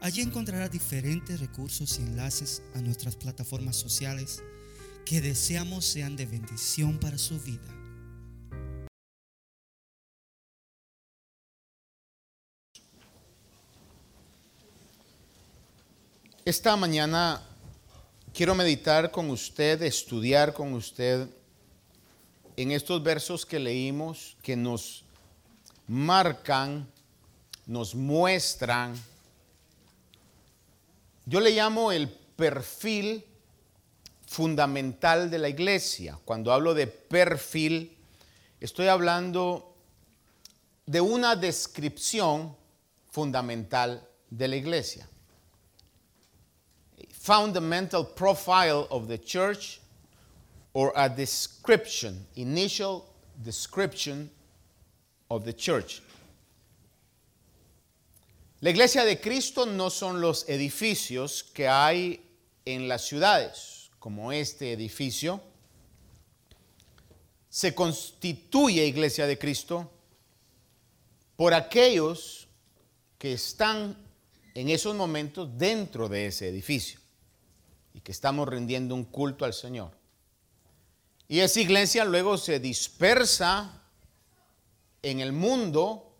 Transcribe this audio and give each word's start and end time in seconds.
Allí 0.00 0.20
encontrará 0.20 0.68
diferentes 0.68 1.40
recursos 1.40 1.98
y 1.98 2.02
enlaces 2.02 2.62
a 2.74 2.80
nuestras 2.80 3.16
plataformas 3.16 3.76
sociales 3.76 4.42
que 5.04 5.20
deseamos 5.20 5.84
sean 5.84 6.16
de 6.16 6.26
bendición 6.26 6.98
para 6.98 7.16
su 7.16 7.40
vida. 7.40 7.62
Esta 16.44 16.76
mañana 16.76 17.42
quiero 18.32 18.54
meditar 18.54 19.10
con 19.10 19.30
usted, 19.30 19.82
estudiar 19.82 20.52
con 20.52 20.74
usted 20.74 21.28
en 22.56 22.70
estos 22.70 23.02
versos 23.02 23.44
que 23.44 23.58
leímos 23.58 24.36
que 24.42 24.56
nos 24.56 25.04
marcan, 25.88 26.88
nos 27.66 27.94
muestran 27.94 28.94
yo 31.26 31.40
le 31.40 31.50
llamo 31.50 31.90
el 31.90 32.08
perfil 32.08 33.24
fundamental 34.26 35.28
de 35.28 35.38
la 35.38 35.48
iglesia. 35.48 36.18
Cuando 36.24 36.52
hablo 36.52 36.72
de 36.72 36.86
perfil, 36.86 37.96
estoy 38.60 38.86
hablando 38.86 39.74
de 40.86 41.00
una 41.00 41.34
descripción 41.34 42.56
fundamental 43.10 44.08
de 44.30 44.48
la 44.48 44.56
iglesia. 44.56 45.08
Fundamental 47.10 48.06
profile 48.14 48.86
of 48.90 49.08
the 49.08 49.18
church 49.18 49.80
or 50.74 50.92
a 50.94 51.08
description, 51.08 52.24
initial 52.36 53.04
description 53.42 54.30
of 55.28 55.44
the 55.44 55.52
church. 55.52 56.02
La 58.60 58.70
iglesia 58.70 59.04
de 59.04 59.20
Cristo 59.20 59.66
no 59.66 59.90
son 59.90 60.22
los 60.22 60.48
edificios 60.48 61.44
que 61.44 61.68
hay 61.68 62.26
en 62.64 62.88
las 62.88 63.02
ciudades, 63.02 63.90
como 63.98 64.32
este 64.32 64.72
edificio. 64.72 65.42
Se 67.50 67.74
constituye 67.74 68.86
iglesia 68.86 69.26
de 69.26 69.38
Cristo 69.38 69.90
por 71.36 71.52
aquellos 71.52 72.48
que 73.18 73.34
están 73.34 73.94
en 74.54 74.70
esos 74.70 74.96
momentos 74.96 75.50
dentro 75.58 76.08
de 76.08 76.26
ese 76.26 76.48
edificio 76.48 76.98
y 77.92 78.00
que 78.00 78.12
estamos 78.12 78.48
rindiendo 78.48 78.94
un 78.94 79.04
culto 79.04 79.44
al 79.44 79.52
Señor. 79.52 79.90
Y 81.28 81.40
esa 81.40 81.60
iglesia 81.60 82.06
luego 82.06 82.38
se 82.38 82.58
dispersa 82.58 83.82
en 85.02 85.20
el 85.20 85.32
mundo 85.32 86.14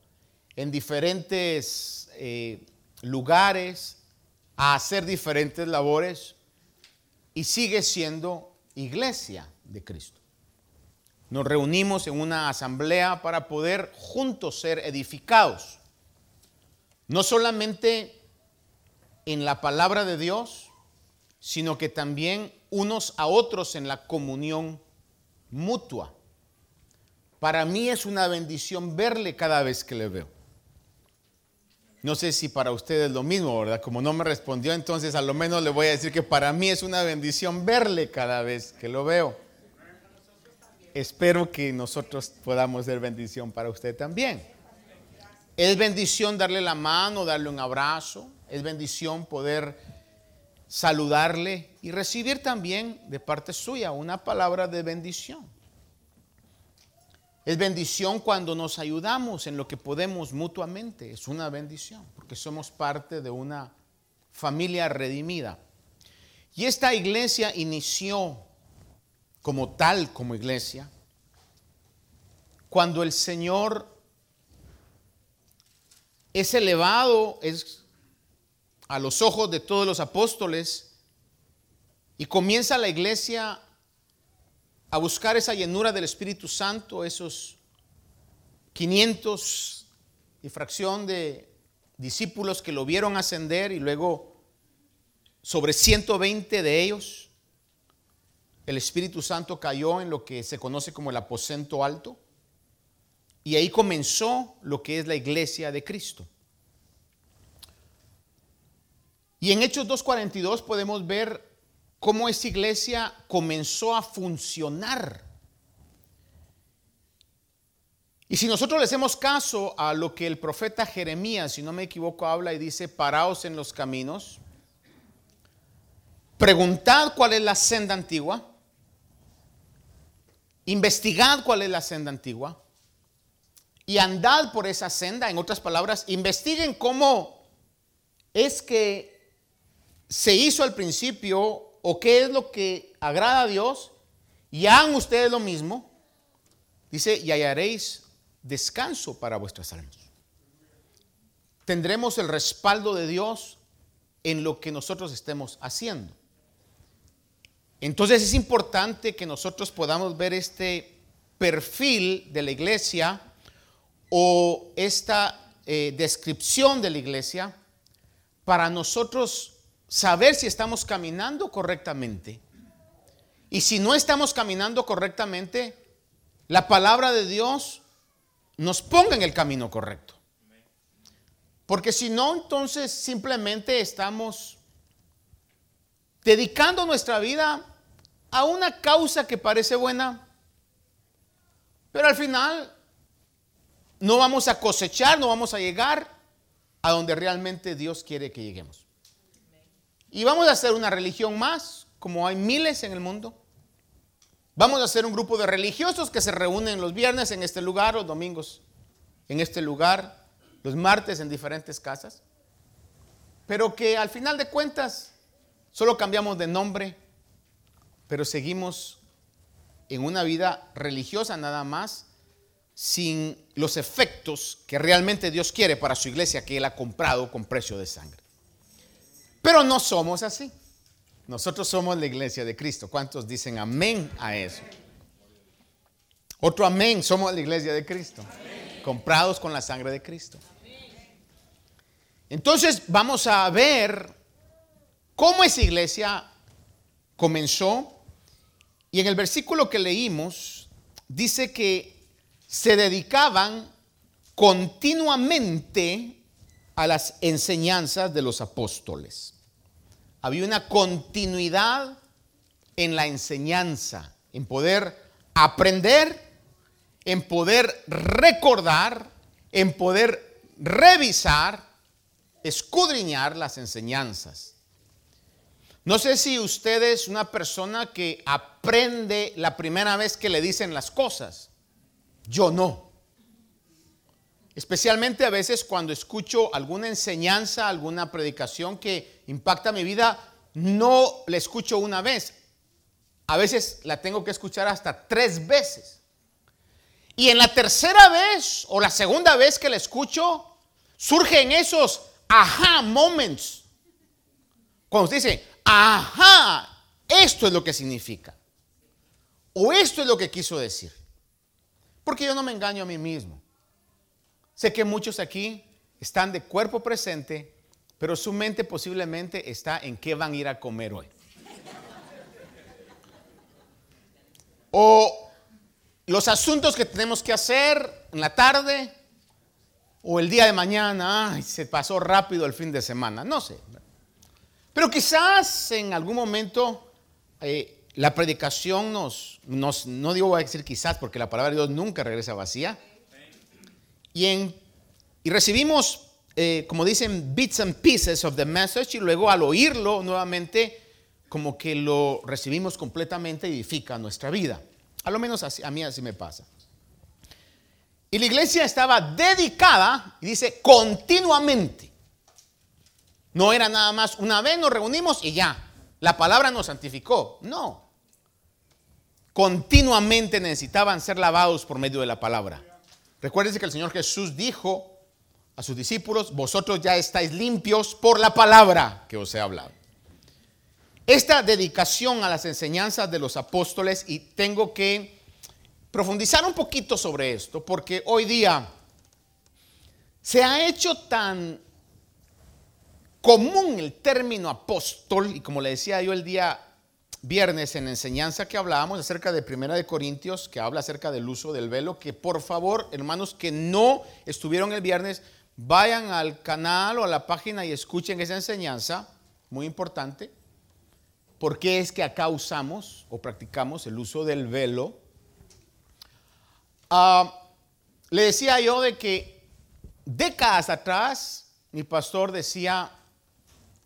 en 0.54 0.70
diferentes 0.70 2.05
eh, 2.18 2.66
lugares, 3.02 3.98
a 4.56 4.74
hacer 4.74 5.04
diferentes 5.04 5.68
labores 5.68 6.34
y 7.34 7.44
sigue 7.44 7.82
siendo 7.82 8.56
iglesia 8.74 9.48
de 9.64 9.84
Cristo. 9.84 10.20
Nos 11.28 11.44
reunimos 11.44 12.06
en 12.06 12.20
una 12.20 12.48
asamblea 12.48 13.20
para 13.20 13.48
poder 13.48 13.92
juntos 13.94 14.60
ser 14.60 14.78
edificados, 14.80 15.78
no 17.08 17.22
solamente 17.22 18.20
en 19.26 19.44
la 19.44 19.60
palabra 19.60 20.04
de 20.04 20.16
Dios, 20.16 20.70
sino 21.40 21.78
que 21.78 21.88
también 21.88 22.52
unos 22.70 23.14
a 23.16 23.26
otros 23.26 23.74
en 23.74 23.88
la 23.88 24.06
comunión 24.06 24.80
mutua. 25.50 26.14
Para 27.38 27.64
mí 27.64 27.88
es 27.88 28.06
una 28.06 28.28
bendición 28.28 28.96
verle 28.96 29.36
cada 29.36 29.62
vez 29.62 29.84
que 29.84 29.94
le 29.94 30.08
veo. 30.08 30.35
No 32.02 32.14
sé 32.14 32.32
si 32.32 32.48
para 32.48 32.72
ustedes 32.72 33.10
lo 33.10 33.22
mismo, 33.22 33.58
¿verdad? 33.58 33.80
Como 33.80 34.00
no 34.00 34.12
me 34.12 34.24
respondió, 34.24 34.72
entonces 34.72 35.14
a 35.14 35.22
lo 35.22 35.34
menos 35.34 35.62
le 35.62 35.70
voy 35.70 35.86
a 35.86 35.90
decir 35.90 36.12
que 36.12 36.22
para 36.22 36.52
mí 36.52 36.68
es 36.68 36.82
una 36.82 37.02
bendición 37.02 37.66
verle 37.66 38.10
cada 38.10 38.42
vez 38.42 38.72
que 38.72 38.88
lo 38.88 39.04
veo. 39.04 39.36
Espero 40.94 41.50
que 41.50 41.72
nosotros 41.72 42.32
podamos 42.44 42.86
ser 42.86 43.00
bendición 43.00 43.52
para 43.52 43.68
usted 43.68 43.96
también. 43.96 44.42
Es 45.56 45.76
bendición 45.76 46.38
darle 46.38 46.60
la 46.60 46.74
mano, 46.74 47.24
darle 47.24 47.48
un 47.48 47.58
abrazo. 47.58 48.30
Es 48.48 48.62
bendición 48.62 49.26
poder 49.26 49.76
saludarle 50.68 51.70
y 51.82 51.90
recibir 51.90 52.42
también 52.42 53.00
de 53.08 53.20
parte 53.20 53.52
suya 53.52 53.92
una 53.92 54.22
palabra 54.22 54.68
de 54.68 54.82
bendición. 54.82 55.55
Es 57.46 57.56
bendición 57.58 58.18
cuando 58.18 58.56
nos 58.56 58.80
ayudamos 58.80 59.46
en 59.46 59.56
lo 59.56 59.68
que 59.68 59.76
podemos 59.76 60.32
mutuamente. 60.32 61.12
Es 61.12 61.28
una 61.28 61.48
bendición 61.48 62.04
porque 62.16 62.34
somos 62.34 62.72
parte 62.72 63.22
de 63.22 63.30
una 63.30 63.72
familia 64.32 64.88
redimida. 64.88 65.56
Y 66.56 66.64
esta 66.64 66.92
iglesia 66.92 67.54
inició 67.54 68.36
como 69.42 69.76
tal, 69.76 70.12
como 70.12 70.34
iglesia, 70.34 70.90
cuando 72.68 73.04
el 73.04 73.12
Señor 73.12 73.86
es 76.32 76.52
elevado 76.52 77.38
es 77.42 77.84
a 78.88 78.98
los 78.98 79.22
ojos 79.22 79.52
de 79.52 79.60
todos 79.60 79.86
los 79.86 80.00
apóstoles 80.00 80.96
y 82.18 82.26
comienza 82.26 82.76
la 82.76 82.88
iglesia 82.88 83.60
a 84.90 84.98
buscar 84.98 85.36
esa 85.36 85.54
llenura 85.54 85.92
del 85.92 86.04
Espíritu 86.04 86.48
Santo, 86.48 87.04
esos 87.04 87.56
500 88.72 89.86
y 90.42 90.48
fracción 90.48 91.06
de 91.06 91.48
discípulos 91.96 92.62
que 92.62 92.72
lo 92.72 92.84
vieron 92.84 93.16
ascender 93.16 93.72
y 93.72 93.78
luego 93.78 94.36
sobre 95.42 95.72
120 95.72 96.62
de 96.62 96.82
ellos, 96.82 97.30
el 98.66 98.76
Espíritu 98.76 99.22
Santo 99.22 99.60
cayó 99.60 100.00
en 100.00 100.10
lo 100.10 100.24
que 100.24 100.42
se 100.42 100.58
conoce 100.58 100.92
como 100.92 101.10
el 101.10 101.16
aposento 101.16 101.84
alto. 101.84 102.18
Y 103.44 103.54
ahí 103.54 103.70
comenzó 103.70 104.56
lo 104.62 104.82
que 104.82 104.98
es 104.98 105.06
la 105.06 105.14
iglesia 105.14 105.70
de 105.70 105.84
Cristo. 105.84 106.26
Y 109.38 109.52
en 109.52 109.62
Hechos 109.62 109.86
2.42 109.86 110.62
podemos 110.62 111.06
ver 111.06 111.55
cómo 112.00 112.28
esa 112.28 112.48
iglesia 112.48 113.14
comenzó 113.28 113.94
a 113.94 114.02
funcionar. 114.02 115.24
Y 118.28 118.36
si 118.36 118.48
nosotros 118.48 118.80
le 118.80 118.84
hacemos 118.84 119.16
caso 119.16 119.74
a 119.78 119.94
lo 119.94 120.14
que 120.14 120.26
el 120.26 120.38
profeta 120.38 120.84
Jeremías, 120.84 121.52
si 121.52 121.62
no 121.62 121.72
me 121.72 121.84
equivoco, 121.84 122.26
habla 122.26 122.52
y 122.52 122.58
dice, 122.58 122.88
paraos 122.88 123.44
en 123.44 123.54
los 123.54 123.72
caminos, 123.72 124.38
preguntad 126.36 127.14
cuál 127.14 127.34
es 127.34 127.42
la 127.42 127.54
senda 127.54 127.94
antigua, 127.94 128.44
investigad 130.64 131.44
cuál 131.44 131.62
es 131.62 131.70
la 131.70 131.80
senda 131.80 132.10
antigua 132.10 132.60
y 133.86 133.98
andad 133.98 134.52
por 134.52 134.66
esa 134.66 134.90
senda. 134.90 135.30
En 135.30 135.38
otras 135.38 135.60
palabras, 135.60 136.04
investiguen 136.08 136.74
cómo 136.74 137.46
es 138.34 138.60
que 138.60 139.30
se 140.08 140.34
hizo 140.34 140.64
al 140.64 140.74
principio 140.74 141.65
o 141.88 142.00
qué 142.00 142.24
es 142.24 142.30
lo 142.30 142.50
que 142.50 142.92
agrada 142.98 143.42
a 143.42 143.46
Dios 143.46 143.92
y 144.50 144.66
hagan 144.66 144.92
ustedes 144.96 145.30
lo 145.30 145.38
mismo, 145.38 145.88
dice, 146.90 147.16
y 147.16 147.30
hallaréis 147.30 148.02
descanso 148.42 149.20
para 149.20 149.36
vuestras 149.36 149.72
almas. 149.72 149.96
Tendremos 151.64 152.18
el 152.18 152.26
respaldo 152.26 152.92
de 152.92 153.06
Dios 153.06 153.58
en 154.24 154.42
lo 154.42 154.58
que 154.58 154.72
nosotros 154.72 155.12
estemos 155.12 155.58
haciendo. 155.60 156.12
Entonces 157.80 158.20
es 158.20 158.34
importante 158.34 159.14
que 159.14 159.24
nosotros 159.24 159.70
podamos 159.70 160.16
ver 160.16 160.34
este 160.34 160.92
perfil 161.38 162.32
de 162.32 162.42
la 162.42 162.50
iglesia 162.50 163.20
o 164.10 164.72
esta 164.74 165.52
eh, 165.66 165.94
descripción 165.96 166.82
de 166.82 166.90
la 166.90 166.98
iglesia 166.98 167.54
para 168.44 168.70
nosotros 168.70 169.55
saber 169.88 170.34
si 170.34 170.46
estamos 170.46 170.84
caminando 170.84 171.50
correctamente. 171.50 172.40
Y 173.50 173.60
si 173.60 173.78
no 173.78 173.94
estamos 173.94 174.34
caminando 174.34 174.84
correctamente, 174.86 175.76
la 176.48 176.68
palabra 176.68 177.12
de 177.12 177.26
Dios 177.26 177.82
nos 178.56 178.82
ponga 178.82 179.16
en 179.16 179.22
el 179.22 179.32
camino 179.32 179.70
correcto. 179.70 180.14
Porque 181.66 181.92
si 181.92 182.08
no, 182.08 182.34
entonces 182.34 182.92
simplemente 182.92 183.80
estamos 183.80 184.58
dedicando 186.22 186.86
nuestra 186.86 187.18
vida 187.18 187.64
a 188.30 188.44
una 188.44 188.80
causa 188.80 189.26
que 189.26 189.38
parece 189.38 189.76
buena, 189.76 190.28
pero 191.92 192.08
al 192.08 192.16
final 192.16 192.72
no 194.00 194.18
vamos 194.18 194.48
a 194.48 194.60
cosechar, 194.60 195.18
no 195.18 195.28
vamos 195.28 195.54
a 195.54 195.58
llegar 195.58 196.10
a 196.82 196.90
donde 196.90 197.14
realmente 197.14 197.74
Dios 197.74 198.04
quiere 198.04 198.30
que 198.30 198.42
lleguemos. 198.42 198.85
Y 200.10 200.24
vamos 200.24 200.48
a 200.48 200.52
hacer 200.52 200.72
una 200.72 200.90
religión 200.90 201.38
más, 201.38 201.86
como 201.98 202.26
hay 202.26 202.36
miles 202.36 202.82
en 202.82 202.92
el 202.92 203.00
mundo. 203.00 203.42
Vamos 204.54 204.80
a 204.80 204.84
hacer 204.84 205.04
un 205.04 205.12
grupo 205.12 205.36
de 205.36 205.46
religiosos 205.46 206.10
que 206.10 206.20
se 206.20 206.30
reúnen 206.30 206.80
los 206.80 206.94
viernes 206.94 207.30
en 207.30 207.42
este 207.42 207.60
lugar, 207.60 207.94
los 207.94 208.06
domingos 208.06 208.62
en 209.28 209.40
este 209.40 209.60
lugar, 209.60 210.26
los 210.62 210.76
martes 210.76 211.20
en 211.20 211.28
diferentes 211.28 211.78
casas. 211.78 212.22
Pero 213.46 213.74
que 213.74 213.96
al 213.96 214.08
final 214.08 214.38
de 214.38 214.48
cuentas 214.48 215.12
solo 215.72 215.96
cambiamos 215.96 216.38
de 216.38 216.46
nombre, 216.46 216.96
pero 218.08 218.24
seguimos 218.24 218.98
en 219.88 220.04
una 220.04 220.22
vida 220.22 220.70
religiosa 220.74 221.36
nada 221.36 221.62
más, 221.64 222.06
sin 222.74 223.38
los 223.54 223.76
efectos 223.76 224.58
que 224.66 224.78
realmente 224.78 225.30
Dios 225.30 225.52
quiere 225.52 225.76
para 225.76 225.94
su 225.94 226.08
iglesia 226.08 226.44
que 226.44 226.56
Él 226.56 226.64
ha 226.64 226.74
comprado 226.74 227.30
con 227.30 227.44
precio 227.44 227.78
de 227.78 227.86
sangre. 227.86 228.25
Pero 229.46 229.62
no 229.62 229.78
somos 229.78 230.24
así. 230.24 230.50
Nosotros 231.28 231.68
somos 231.68 231.96
la 231.96 232.06
iglesia 232.06 232.44
de 232.44 232.56
Cristo. 232.56 232.88
¿Cuántos 232.88 233.28
dicen 233.28 233.58
amén 233.58 234.10
a 234.18 234.36
eso? 234.36 234.60
Otro 236.40 236.66
amén, 236.66 237.00
somos 237.00 237.32
la 237.32 237.38
iglesia 237.38 237.72
de 237.72 237.86
Cristo. 237.86 238.24
Comprados 238.82 239.38
con 239.38 239.52
la 239.52 239.60
sangre 239.60 239.92
de 239.92 240.02
Cristo. 240.02 240.40
Entonces 242.28 242.82
vamos 242.88 243.28
a 243.28 243.48
ver 243.50 244.12
cómo 245.14 245.44
esa 245.44 245.62
iglesia 245.62 246.28
comenzó. 247.14 248.02
Y 248.90 248.98
en 248.98 249.06
el 249.06 249.14
versículo 249.14 249.70
que 249.70 249.78
leímos 249.78 250.68
dice 251.06 251.52
que 251.52 252.04
se 252.48 252.74
dedicaban 252.74 253.70
continuamente 254.34 256.20
a 256.74 256.88
las 256.88 257.14
enseñanzas 257.20 258.12
de 258.12 258.22
los 258.22 258.40
apóstoles. 258.40 259.34
Había 260.26 260.44
una 260.44 260.66
continuidad 260.66 261.96
en 262.74 262.96
la 262.96 263.06
enseñanza, 263.06 264.12
en 264.32 264.44
poder 264.44 265.00
aprender, 265.34 266.20
en 267.04 267.22
poder 267.22 267.84
recordar, 267.86 269.08
en 269.52 269.72
poder 269.74 270.42
revisar, 270.58 271.64
escudriñar 272.42 273.36
las 273.36 273.56
enseñanzas. 273.56 274.54
No 275.84 275.96
sé 275.96 276.16
si 276.16 276.40
usted 276.40 276.82
es 276.82 277.06
una 277.06 277.30
persona 277.30 277.92
que 277.92 278.24
aprende 278.26 279.32
la 279.36 279.56
primera 279.56 279.96
vez 279.96 280.16
que 280.16 280.28
le 280.28 280.40
dicen 280.40 280.74
las 280.74 280.90
cosas. 280.90 281.50
Yo 282.24 282.50
no. 282.50 282.85
Especialmente 284.56 285.26
a 285.26 285.30
veces 285.30 285.64
cuando 285.64 285.92
escucho 285.92 286.52
alguna 286.54 286.88
enseñanza, 286.88 287.68
alguna 287.68 288.10
predicación 288.10 288.78
que 288.78 289.22
impacta 289.26 289.70
mi 289.70 289.84
vida, 289.84 290.18
no 290.54 291.24
la 291.26 291.36
escucho 291.36 291.76
una 291.76 292.00
vez. 292.00 292.32
A 293.26 293.36
veces 293.36 293.80
la 293.82 294.00
tengo 294.00 294.24
que 294.24 294.30
escuchar 294.30 294.66
hasta 294.66 295.06
tres 295.06 295.46
veces. 295.46 296.00
Y 297.16 297.28
en 297.28 297.36
la 297.36 297.52
tercera 297.52 298.08
vez 298.08 298.64
o 298.68 298.80
la 298.80 298.88
segunda 298.88 299.36
vez 299.36 299.58
que 299.58 299.68
la 299.68 299.76
escucho, 299.76 300.56
surgen 300.96 301.52
esos 301.52 302.00
aha 302.26 302.80
moments. 302.80 303.64
Cuando 304.88 305.04
usted 305.04 305.16
dice, 305.16 305.44
ajá, 305.64 306.82
esto 307.06 307.46
es 307.46 307.52
lo 307.52 307.62
que 307.62 307.74
significa. 307.74 308.34
O 309.52 309.70
esto 309.70 310.00
es 310.00 310.08
lo 310.08 310.16
que 310.16 310.30
quiso 310.30 310.56
decir. 310.56 310.94
Porque 312.02 312.24
yo 312.24 312.34
no 312.34 312.42
me 312.42 312.52
engaño 312.52 312.84
a 312.84 312.86
mí 312.86 312.96
mismo. 312.96 313.42
Sé 314.56 314.72
que 314.72 314.84
muchos 314.84 315.20
aquí 315.20 315.62
están 316.00 316.32
de 316.32 316.42
cuerpo 316.42 316.80
presente, 316.80 317.54
pero 317.98 318.16
su 318.16 318.32
mente 318.32 318.64
posiblemente 318.64 319.50
está 319.50 319.78
en 319.78 319.98
qué 319.98 320.14
van 320.14 320.32
a 320.32 320.36
ir 320.36 320.48
a 320.48 320.58
comer 320.58 320.94
hoy. 320.94 321.06
O 324.70 325.30
los 326.06 326.26
asuntos 326.26 326.74
que 326.74 326.86
tenemos 326.86 327.22
que 327.22 327.34
hacer 327.34 328.08
en 328.12 328.18
la 328.18 328.34
tarde 328.34 328.90
o 330.02 330.20
el 330.20 330.30
día 330.30 330.46
de 330.46 330.54
mañana, 330.54 331.38
se 331.42 331.66
pasó 331.66 332.00
rápido 332.00 332.46
el 332.46 332.54
fin 332.54 332.72
de 332.72 332.80
semana, 332.80 333.24
no 333.24 333.42
sé. 333.42 333.58
Pero 334.72 334.88
quizás 334.90 335.70
en 335.72 335.92
algún 335.92 336.16
momento 336.16 336.92
eh, 337.42 337.84
la 337.92 338.14
predicación 338.14 338.90
nos, 338.90 339.38
nos, 339.44 339.86
no 339.86 340.14
digo 340.14 340.34
a 340.34 340.38
decir 340.38 340.64
quizás, 340.64 340.96
porque 340.96 341.18
la 341.18 341.28
palabra 341.28 341.50
de 341.50 341.56
Dios 341.56 341.68
nunca 341.68 342.04
regresa 342.04 342.32
vacía, 342.32 342.78
y, 344.16 345.30
recibimos, 345.30 346.08
eh, 346.34 346.64
como 346.68 346.84
dicen, 346.84 347.34
bits 347.34 347.60
and 347.60 347.74
pieces 347.76 348.24
of 348.24 348.34
the 348.34 348.46
message 348.46 348.96
y 348.96 349.00
luego 349.00 349.30
al 349.30 349.42
oírlo 349.42 350.02
nuevamente, 350.02 350.82
como 351.28 351.58
que 351.58 351.74
lo 351.74 352.22
recibimos 352.24 352.78
completamente 352.78 353.46
edifica 353.46 353.98
nuestra 353.98 354.30
vida. 354.30 354.62
A 355.04 355.10
lo 355.10 355.18
menos 355.18 355.42
a 355.42 355.70
mí 355.70 355.84
así 355.84 356.00
me 356.00 356.14
pasa. 356.14 356.44
Y 358.10 358.18
la 358.18 358.26
iglesia 358.26 358.64
estaba 358.64 359.00
dedicada, 359.00 360.16
y 360.22 360.26
dice, 360.26 360.60
continuamente. 360.62 361.92
No 363.34 363.52
era 363.52 363.68
nada 363.68 363.92
más 363.92 364.18
una 364.18 364.40
vez 364.40 364.58
nos 364.58 364.70
reunimos 364.70 365.22
y 365.22 365.32
ya. 365.32 365.62
La 366.00 366.16
palabra 366.16 366.50
nos 366.50 366.66
santificó. 366.66 367.38
No. 367.42 367.90
Continuamente 369.34 370.40
necesitaban 370.40 371.02
ser 371.02 371.18
lavados 371.18 371.66
por 371.66 371.78
medio 371.78 372.00
de 372.00 372.06
la 372.06 372.18
palabra. 372.18 372.62
Recuérdense 373.26 373.58
que 373.58 373.66
el 373.66 373.72
Señor 373.72 373.90
Jesús 373.90 374.36
dijo 374.36 375.00
a 375.56 375.62
sus 375.64 375.74
discípulos, 375.74 376.32
vosotros 376.32 376.80
ya 376.80 376.96
estáis 376.96 377.32
limpios 377.32 377.92
por 377.92 378.20
la 378.20 378.32
palabra 378.32 379.04
que 379.08 379.16
os 379.16 379.34
he 379.34 379.40
hablado. 379.40 379.72
Esta 381.04 381.42
dedicación 381.42 382.22
a 382.22 382.28
las 382.28 382.44
enseñanzas 382.44 383.10
de 383.10 383.18
los 383.18 383.36
apóstoles, 383.36 384.04
y 384.06 384.20
tengo 384.20 384.72
que 384.72 385.18
profundizar 385.90 386.44
un 386.44 386.54
poquito 386.54 386.96
sobre 386.96 387.32
esto, 387.32 387.64
porque 387.64 388.00
hoy 388.06 388.26
día 388.26 388.68
se 390.22 390.44
ha 390.44 390.64
hecho 390.64 390.96
tan 390.96 391.60
común 393.20 393.80
el 393.80 393.94
término 393.94 394.48
apóstol, 394.48 395.34
y 395.34 395.40
como 395.40 395.60
le 395.60 395.70
decía 395.70 396.00
yo 396.00 396.12
el 396.12 396.22
día 396.22 396.60
viernes 397.26 397.74
en 397.74 397.88
enseñanza 397.88 398.46
que 398.46 398.56
hablábamos 398.56 399.00
acerca 399.00 399.32
de 399.32 399.42
Primera 399.42 399.74
de 399.74 399.84
Corintios, 399.84 400.48
que 400.48 400.60
habla 400.60 400.78
acerca 400.78 401.10
del 401.10 401.28
uso 401.28 401.52
del 401.52 401.68
velo, 401.68 401.98
que 401.98 402.12
por 402.12 402.40
favor, 402.40 402.88
hermanos 402.92 403.34
que 403.34 403.50
no 403.50 404.02
estuvieron 404.26 404.72
el 404.72 404.80
viernes, 404.80 405.22
vayan 405.56 406.12
al 406.12 406.40
canal 406.40 407.00
o 407.00 407.04
a 407.04 407.08
la 407.08 407.26
página 407.26 407.64
y 407.64 407.72
escuchen 407.72 408.20
esa 408.20 408.36
enseñanza, 408.36 409.08
muy 409.50 409.66
importante, 409.66 410.30
porque 411.40 411.80
es 411.80 411.90
que 411.90 412.04
acá 412.04 412.28
usamos 412.28 413.06
o 413.10 413.18
practicamos 413.20 413.88
el 413.88 413.98
uso 413.98 414.24
del 414.24 414.46
velo. 414.46 414.96
Ah, 416.88 417.40
le 418.10 418.22
decía 418.22 418.60
yo 418.60 418.80
de 418.80 418.96
que 418.96 419.44
décadas 420.04 420.70
atrás 420.70 421.50
mi 421.72 421.82
pastor 421.82 422.30
decía, 422.30 422.90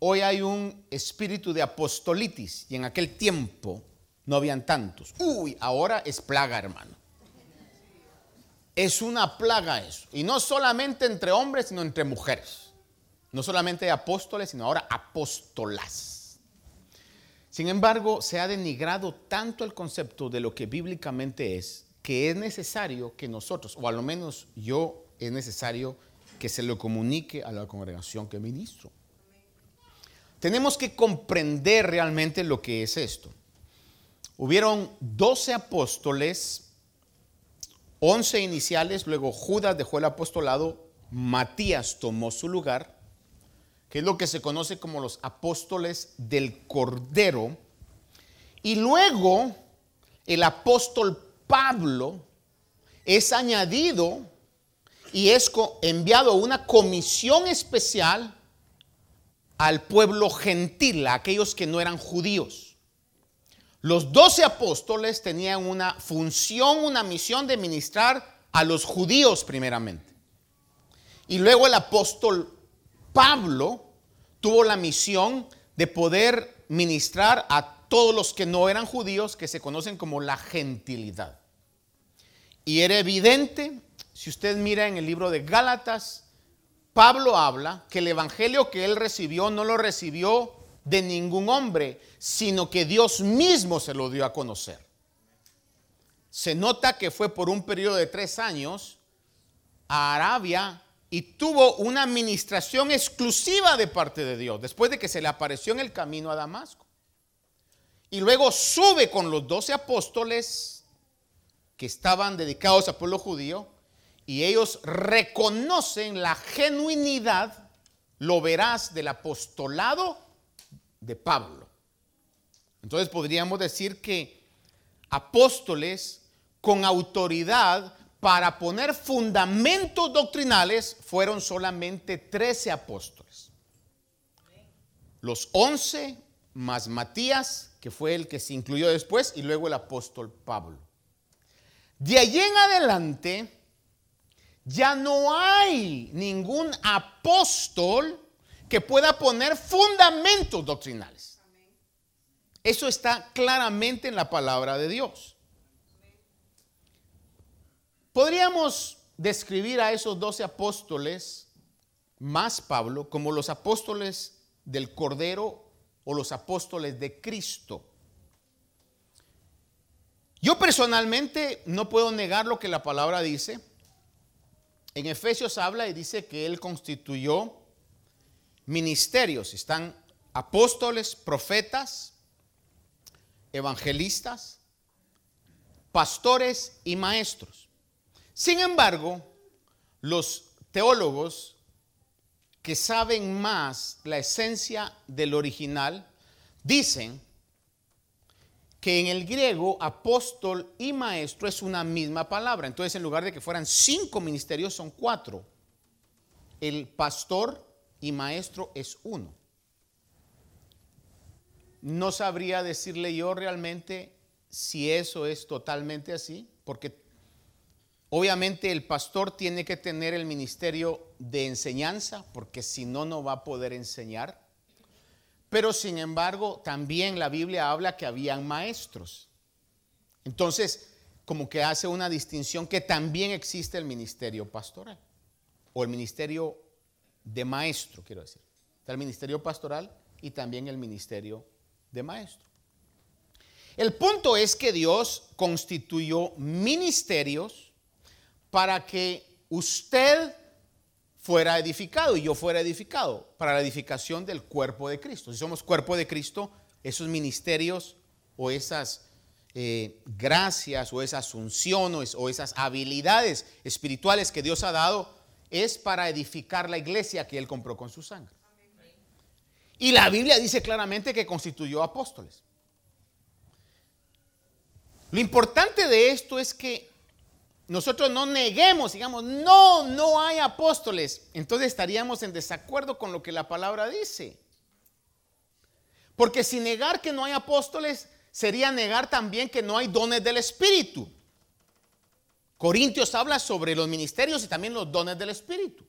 Hoy 0.03 0.21
hay 0.21 0.41
un 0.41 0.83
espíritu 0.89 1.53
de 1.53 1.61
apostolitis 1.61 2.65
y 2.69 2.75
en 2.75 2.85
aquel 2.85 3.17
tiempo 3.17 3.83
no 4.25 4.35
habían 4.35 4.65
tantos. 4.65 5.13
Uy, 5.19 5.55
ahora 5.59 5.99
es 5.99 6.19
plaga, 6.21 6.57
hermano. 6.57 6.95
Es 8.75 9.03
una 9.03 9.37
plaga 9.37 9.85
eso. 9.85 10.07
Y 10.11 10.23
no 10.23 10.39
solamente 10.39 11.05
entre 11.05 11.31
hombres, 11.31 11.67
sino 11.67 11.83
entre 11.83 12.03
mujeres. 12.03 12.71
No 13.31 13.43
solamente 13.43 13.91
apóstoles, 13.91 14.49
sino 14.49 14.65
ahora 14.65 14.87
apóstolas. 14.89 16.39
Sin 17.51 17.67
embargo, 17.67 18.23
se 18.23 18.39
ha 18.39 18.47
denigrado 18.47 19.13
tanto 19.13 19.63
el 19.63 19.75
concepto 19.75 20.31
de 20.31 20.39
lo 20.39 20.55
que 20.55 20.65
bíblicamente 20.65 21.57
es, 21.57 21.85
que 22.01 22.31
es 22.31 22.35
necesario 22.35 23.15
que 23.15 23.27
nosotros, 23.27 23.77
o 23.79 23.87
a 23.87 23.91
lo 23.91 24.01
menos 24.01 24.47
yo, 24.55 25.05
es 25.19 25.31
necesario 25.31 25.95
que 26.39 26.49
se 26.49 26.63
lo 26.63 26.79
comunique 26.79 27.43
a 27.43 27.51
la 27.51 27.67
congregación 27.67 28.27
que 28.27 28.39
ministro. 28.39 28.91
Tenemos 30.41 30.75
que 30.75 30.95
comprender 30.95 31.85
realmente 31.85 32.43
lo 32.43 32.63
que 32.63 32.81
es 32.81 32.97
esto. 32.97 33.29
Hubieron 34.37 34.89
12 34.99 35.53
apóstoles, 35.53 36.71
11 37.99 38.39
iniciales, 38.39 39.05
luego 39.05 39.31
Judas 39.31 39.77
dejó 39.77 39.99
el 39.99 40.05
apostolado, 40.05 40.83
Matías 41.11 41.99
tomó 41.99 42.31
su 42.31 42.49
lugar, 42.49 42.97
que 43.87 43.99
es 43.99 44.03
lo 44.03 44.17
que 44.17 44.25
se 44.25 44.41
conoce 44.41 44.79
como 44.79 44.99
los 44.99 45.19
apóstoles 45.21 46.15
del 46.17 46.65
Cordero, 46.65 47.55
y 48.63 48.75
luego 48.77 49.55
el 50.25 50.41
apóstol 50.41 51.21
Pablo 51.45 52.25
es 53.05 53.31
añadido 53.31 54.25
y 55.13 55.29
es 55.29 55.51
enviado 55.83 56.33
una 56.33 56.65
comisión 56.65 57.47
especial 57.47 58.40
al 59.61 59.83
pueblo 59.83 60.31
gentil, 60.31 61.05
a 61.05 61.13
aquellos 61.13 61.53
que 61.53 61.67
no 61.67 61.79
eran 61.79 61.99
judíos. 61.99 62.77
Los 63.81 64.11
doce 64.11 64.43
apóstoles 64.43 65.21
tenían 65.21 65.67
una 65.67 65.93
función, 65.93 66.83
una 66.83 67.03
misión 67.03 67.45
de 67.45 67.57
ministrar 67.57 68.39
a 68.51 68.63
los 68.63 68.85
judíos 68.85 69.43
primeramente. 69.43 70.15
Y 71.27 71.37
luego 71.37 71.67
el 71.67 71.75
apóstol 71.75 72.57
Pablo 73.13 73.85
tuvo 74.39 74.63
la 74.63 74.77
misión 74.77 75.47
de 75.75 75.85
poder 75.85 76.65
ministrar 76.67 77.45
a 77.47 77.85
todos 77.87 78.15
los 78.15 78.33
que 78.33 78.47
no 78.47 78.67
eran 78.67 78.87
judíos, 78.87 79.35
que 79.35 79.47
se 79.47 79.59
conocen 79.59 79.95
como 79.95 80.21
la 80.21 80.37
gentilidad. 80.37 81.39
Y 82.65 82.79
era 82.79 82.97
evidente, 82.97 83.79
si 84.11 84.31
usted 84.31 84.57
mira 84.57 84.87
en 84.87 84.97
el 84.97 85.05
libro 85.05 85.29
de 85.29 85.43
Gálatas, 85.43 86.30
Pablo 86.93 87.37
habla 87.37 87.85
que 87.89 87.99
el 87.99 88.07
evangelio 88.07 88.69
que 88.69 88.83
él 88.83 88.95
recibió 88.95 89.49
no 89.49 89.63
lo 89.63 89.77
recibió 89.77 90.53
de 90.83 91.01
ningún 91.01 91.47
hombre, 91.47 92.01
sino 92.17 92.69
que 92.69 92.85
Dios 92.85 93.21
mismo 93.21 93.79
se 93.79 93.93
lo 93.93 94.09
dio 94.09 94.25
a 94.25 94.33
conocer. 94.33 94.85
Se 96.29 96.55
nota 96.55 96.97
que 96.97 97.11
fue 97.11 97.29
por 97.29 97.49
un 97.49 97.63
periodo 97.63 97.95
de 97.95 98.07
tres 98.07 98.39
años 98.39 98.97
a 99.87 100.15
Arabia 100.15 100.81
y 101.09 101.21
tuvo 101.21 101.75
una 101.75 102.03
administración 102.03 102.91
exclusiva 102.91 103.77
de 103.77 103.87
parte 103.87 104.23
de 104.23 104.37
Dios, 104.37 104.61
después 104.61 104.91
de 104.91 104.99
que 104.99 105.09
se 105.09 105.21
le 105.21 105.27
apareció 105.27 105.73
en 105.73 105.81
el 105.81 105.91
camino 105.93 106.31
a 106.31 106.35
Damasco. 106.35 106.85
Y 108.09 108.19
luego 108.19 108.51
sube 108.51 109.09
con 109.09 109.31
los 109.31 109.47
doce 109.47 109.71
apóstoles 109.71 110.83
que 111.77 111.85
estaban 111.85 112.35
dedicados 112.35 112.87
al 112.89 112.97
pueblo 112.97 113.17
judío 113.17 113.67
y 114.31 114.45
ellos 114.45 114.79
reconocen 114.83 116.21
la 116.21 116.35
genuinidad, 116.35 117.69
lo 118.17 118.39
verás, 118.39 118.93
del 118.93 119.09
apostolado 119.09 120.17
de 121.01 121.17
Pablo. 121.17 121.67
Entonces 122.81 123.09
podríamos 123.09 123.59
decir 123.59 123.99
que 123.99 124.47
apóstoles 125.09 126.21
con 126.61 126.85
autoridad 126.85 127.93
para 128.21 128.57
poner 128.57 128.93
fundamentos 128.93 130.13
doctrinales 130.13 130.95
fueron 131.05 131.41
solamente 131.41 132.17
13 132.17 132.71
apóstoles. 132.71 133.51
Los 135.19 135.49
11 135.51 136.15
más 136.53 136.87
Matías, 136.87 137.73
que 137.81 137.91
fue 137.91 138.15
el 138.15 138.29
que 138.29 138.39
se 138.39 138.53
incluyó 138.53 138.87
después, 138.87 139.33
y 139.35 139.41
luego 139.41 139.67
el 139.67 139.73
apóstol 139.73 140.31
Pablo. 140.31 140.79
De 141.99 142.17
allí 142.17 142.39
en 142.39 142.55
adelante, 142.55 143.60
ya 144.65 144.95
no 144.95 145.33
hay 145.35 146.09
ningún 146.13 146.71
apóstol 146.83 148.19
que 148.69 148.81
pueda 148.81 149.17
poner 149.17 149.57
fundamentos 149.57 150.63
doctrinales. 150.65 151.39
Eso 152.63 152.87
está 152.87 153.31
claramente 153.33 154.07
en 154.07 154.15
la 154.15 154.29
palabra 154.29 154.77
de 154.77 154.87
Dios. 154.87 155.35
Podríamos 158.13 158.97
describir 159.17 159.81
a 159.81 159.91
esos 159.93 160.19
doce 160.19 160.43
apóstoles, 160.43 161.47
más 162.19 162.61
Pablo, 162.61 163.09
como 163.09 163.31
los 163.31 163.49
apóstoles 163.49 164.43
del 164.63 164.93
Cordero 164.93 165.71
o 166.03 166.13
los 166.13 166.31
apóstoles 166.31 166.99
de 166.99 167.19
Cristo. 167.19 167.83
Yo 170.39 170.57
personalmente 170.59 171.63
no 171.65 171.89
puedo 171.89 172.11
negar 172.11 172.45
lo 172.45 172.59
que 172.59 172.67
la 172.67 172.83
palabra 172.83 173.21
dice 173.21 173.59
en 174.93 175.05
Efesios 175.05 175.57
habla 175.57 175.87
y 175.87 175.93
dice 175.93 176.25
que 176.25 176.45
Él 176.45 176.59
constituyó 176.59 177.53
ministerios. 178.65 179.53
Están 179.53 179.95
apóstoles, 180.33 181.15
profetas, 181.15 182.13
evangelistas, 183.53 184.59
pastores 185.91 186.79
y 186.83 186.95
maestros. 186.95 187.69
Sin 188.33 188.59
embargo, 188.59 189.21
los 190.01 190.51
teólogos 190.71 191.57
que 192.61 192.75
saben 192.75 193.41
más 193.41 193.99
la 194.03 194.17
esencia 194.17 194.93
del 195.07 195.33
original 195.33 196.07
dicen 196.63 197.21
que 198.81 198.99
en 198.99 199.07
el 199.07 199.25
griego 199.25 199.77
apóstol 199.79 200.73
y 200.79 200.91
maestro 200.91 201.47
es 201.47 201.61
una 201.61 201.83
misma 201.83 202.27
palabra. 202.27 202.65
Entonces, 202.65 202.95
en 202.95 203.03
lugar 203.03 203.23
de 203.23 203.31
que 203.31 203.39
fueran 203.39 203.67
cinco 203.67 204.19
ministerios, 204.19 204.73
son 204.73 204.89
cuatro. 204.89 205.45
El 206.59 206.87
pastor 206.87 207.63
y 208.01 208.11
maestro 208.11 208.71
es 208.73 208.97
uno. 209.03 209.31
No 211.81 212.11
sabría 212.11 212.63
decirle 212.63 213.15
yo 213.15 213.35
realmente 213.35 214.15
si 214.49 214.91
eso 214.91 215.27
es 215.27 215.45
totalmente 215.45 216.11
así, 216.11 216.49
porque 216.63 217.03
obviamente 218.09 218.71
el 218.71 218.83
pastor 218.83 219.37
tiene 219.37 219.63
que 219.63 219.77
tener 219.77 220.15
el 220.15 220.25
ministerio 220.25 221.13
de 221.19 221.45
enseñanza, 221.45 222.25
porque 222.33 222.63
si 222.63 222.85
no, 222.85 223.05
no 223.05 223.23
va 223.23 223.33
a 223.33 223.43
poder 223.43 223.73
enseñar. 223.73 224.41
Pero 225.51 225.73
sin 225.73 225.97
embargo, 225.97 226.61
también 226.63 227.19
la 227.19 227.27
Biblia 227.27 227.71
habla 227.71 227.97
que 227.97 228.05
habían 228.05 228.47
maestros. 228.47 229.27
Entonces, 230.23 230.87
como 231.25 231.49
que 231.49 231.61
hace 231.61 231.87
una 231.87 232.09
distinción 232.09 232.65
que 232.65 232.79
también 232.79 233.31
existe 233.31 233.77
el 233.77 233.83
ministerio 233.83 234.49
pastoral 234.49 234.97
o 235.73 235.83
el 235.83 235.89
ministerio 235.89 236.57
de 237.25 237.43
maestro, 237.43 238.01
quiero 238.01 238.21
decir. 238.21 238.41
Está 238.79 238.93
el 238.93 238.97
ministerio 238.97 239.43
pastoral 239.43 239.93
y 240.21 240.31
también 240.31 240.69
el 240.69 240.77
ministerio 240.77 241.45
de 241.91 242.01
maestro. 242.01 242.47
El 243.75 243.91
punto 243.91 244.37
es 244.37 244.55
que 244.55 244.71
Dios 244.71 245.31
constituyó 245.35 246.31
ministerios 246.37 247.73
para 248.49 248.85
que 248.85 249.45
usted 249.49 250.33
fuera 251.21 251.59
edificado 251.59 252.17
y 252.17 252.23
yo 252.23 252.33
fuera 252.33 252.59
edificado 252.59 253.33
para 253.37 253.53
la 253.53 253.61
edificación 253.61 254.25
del 254.25 254.41
cuerpo 254.41 254.89
de 254.89 254.99
Cristo. 254.99 255.31
Si 255.31 255.37
somos 255.37 255.61
cuerpo 255.61 255.95
de 255.95 256.07
Cristo, 256.07 256.51
esos 256.83 257.07
ministerios 257.07 257.95
o 258.35 258.49
esas 258.49 259.05
eh, 259.53 260.01
gracias 260.05 260.91
o 260.91 261.01
esas 261.01 261.35
unciones 261.35 262.15
o 262.15 262.27
esas 262.27 262.53
habilidades 262.57 263.45
espirituales 263.63 264.31
que 264.31 264.41
Dios 264.41 264.63
ha 264.63 264.71
dado 264.71 265.13
es 265.51 265.77
para 265.77 266.09
edificar 266.09 266.69
la 266.69 266.79
iglesia 266.79 267.27
que 267.27 267.37
Él 267.37 267.47
compró 267.47 267.77
con 267.77 267.89
su 267.89 268.01
sangre. 268.01 268.33
Y 269.77 269.91
la 269.91 270.09
Biblia 270.09 270.39
dice 270.39 270.61
claramente 270.61 271.13
que 271.13 271.25
constituyó 271.25 271.83
apóstoles. 271.83 272.43
Lo 275.11 275.19
importante 275.19 275.87
de 275.87 276.11
esto 276.11 276.39
es 276.39 276.53
que 276.53 276.90
nosotros 277.71 278.09
no 278.09 278.25
neguemos, 278.25 278.91
digamos, 278.91 279.23
no, 279.23 279.87
no 279.87 280.19
hay 280.19 280.39
apóstoles, 280.39 281.29
entonces 281.33 281.67
estaríamos 281.67 282.21
en 282.21 282.33
desacuerdo 282.33 282.97
con 282.97 283.13
lo 283.13 283.23
que 283.23 283.31
la 283.31 283.47
palabra 283.47 283.87
dice. 283.87 284.37
Porque 286.17 286.43
si 286.43 286.59
negar 286.59 286.99
que 286.99 287.13
no 287.13 287.23
hay 287.23 287.31
apóstoles 287.31 288.09
sería 288.29 288.73
negar 288.73 289.09
también 289.09 289.47
que 289.47 289.61
no 289.61 289.77
hay 289.77 289.87
dones 289.87 290.21
del 290.21 290.35
Espíritu. 290.35 291.09
Corintios 292.57 293.15
habla 293.15 293.39
sobre 293.39 293.73
los 293.73 293.87
ministerios 293.87 294.43
y 294.43 294.49
también 294.49 294.73
los 294.73 294.91
dones 294.91 295.17
del 295.17 295.29
Espíritu. 295.29 295.85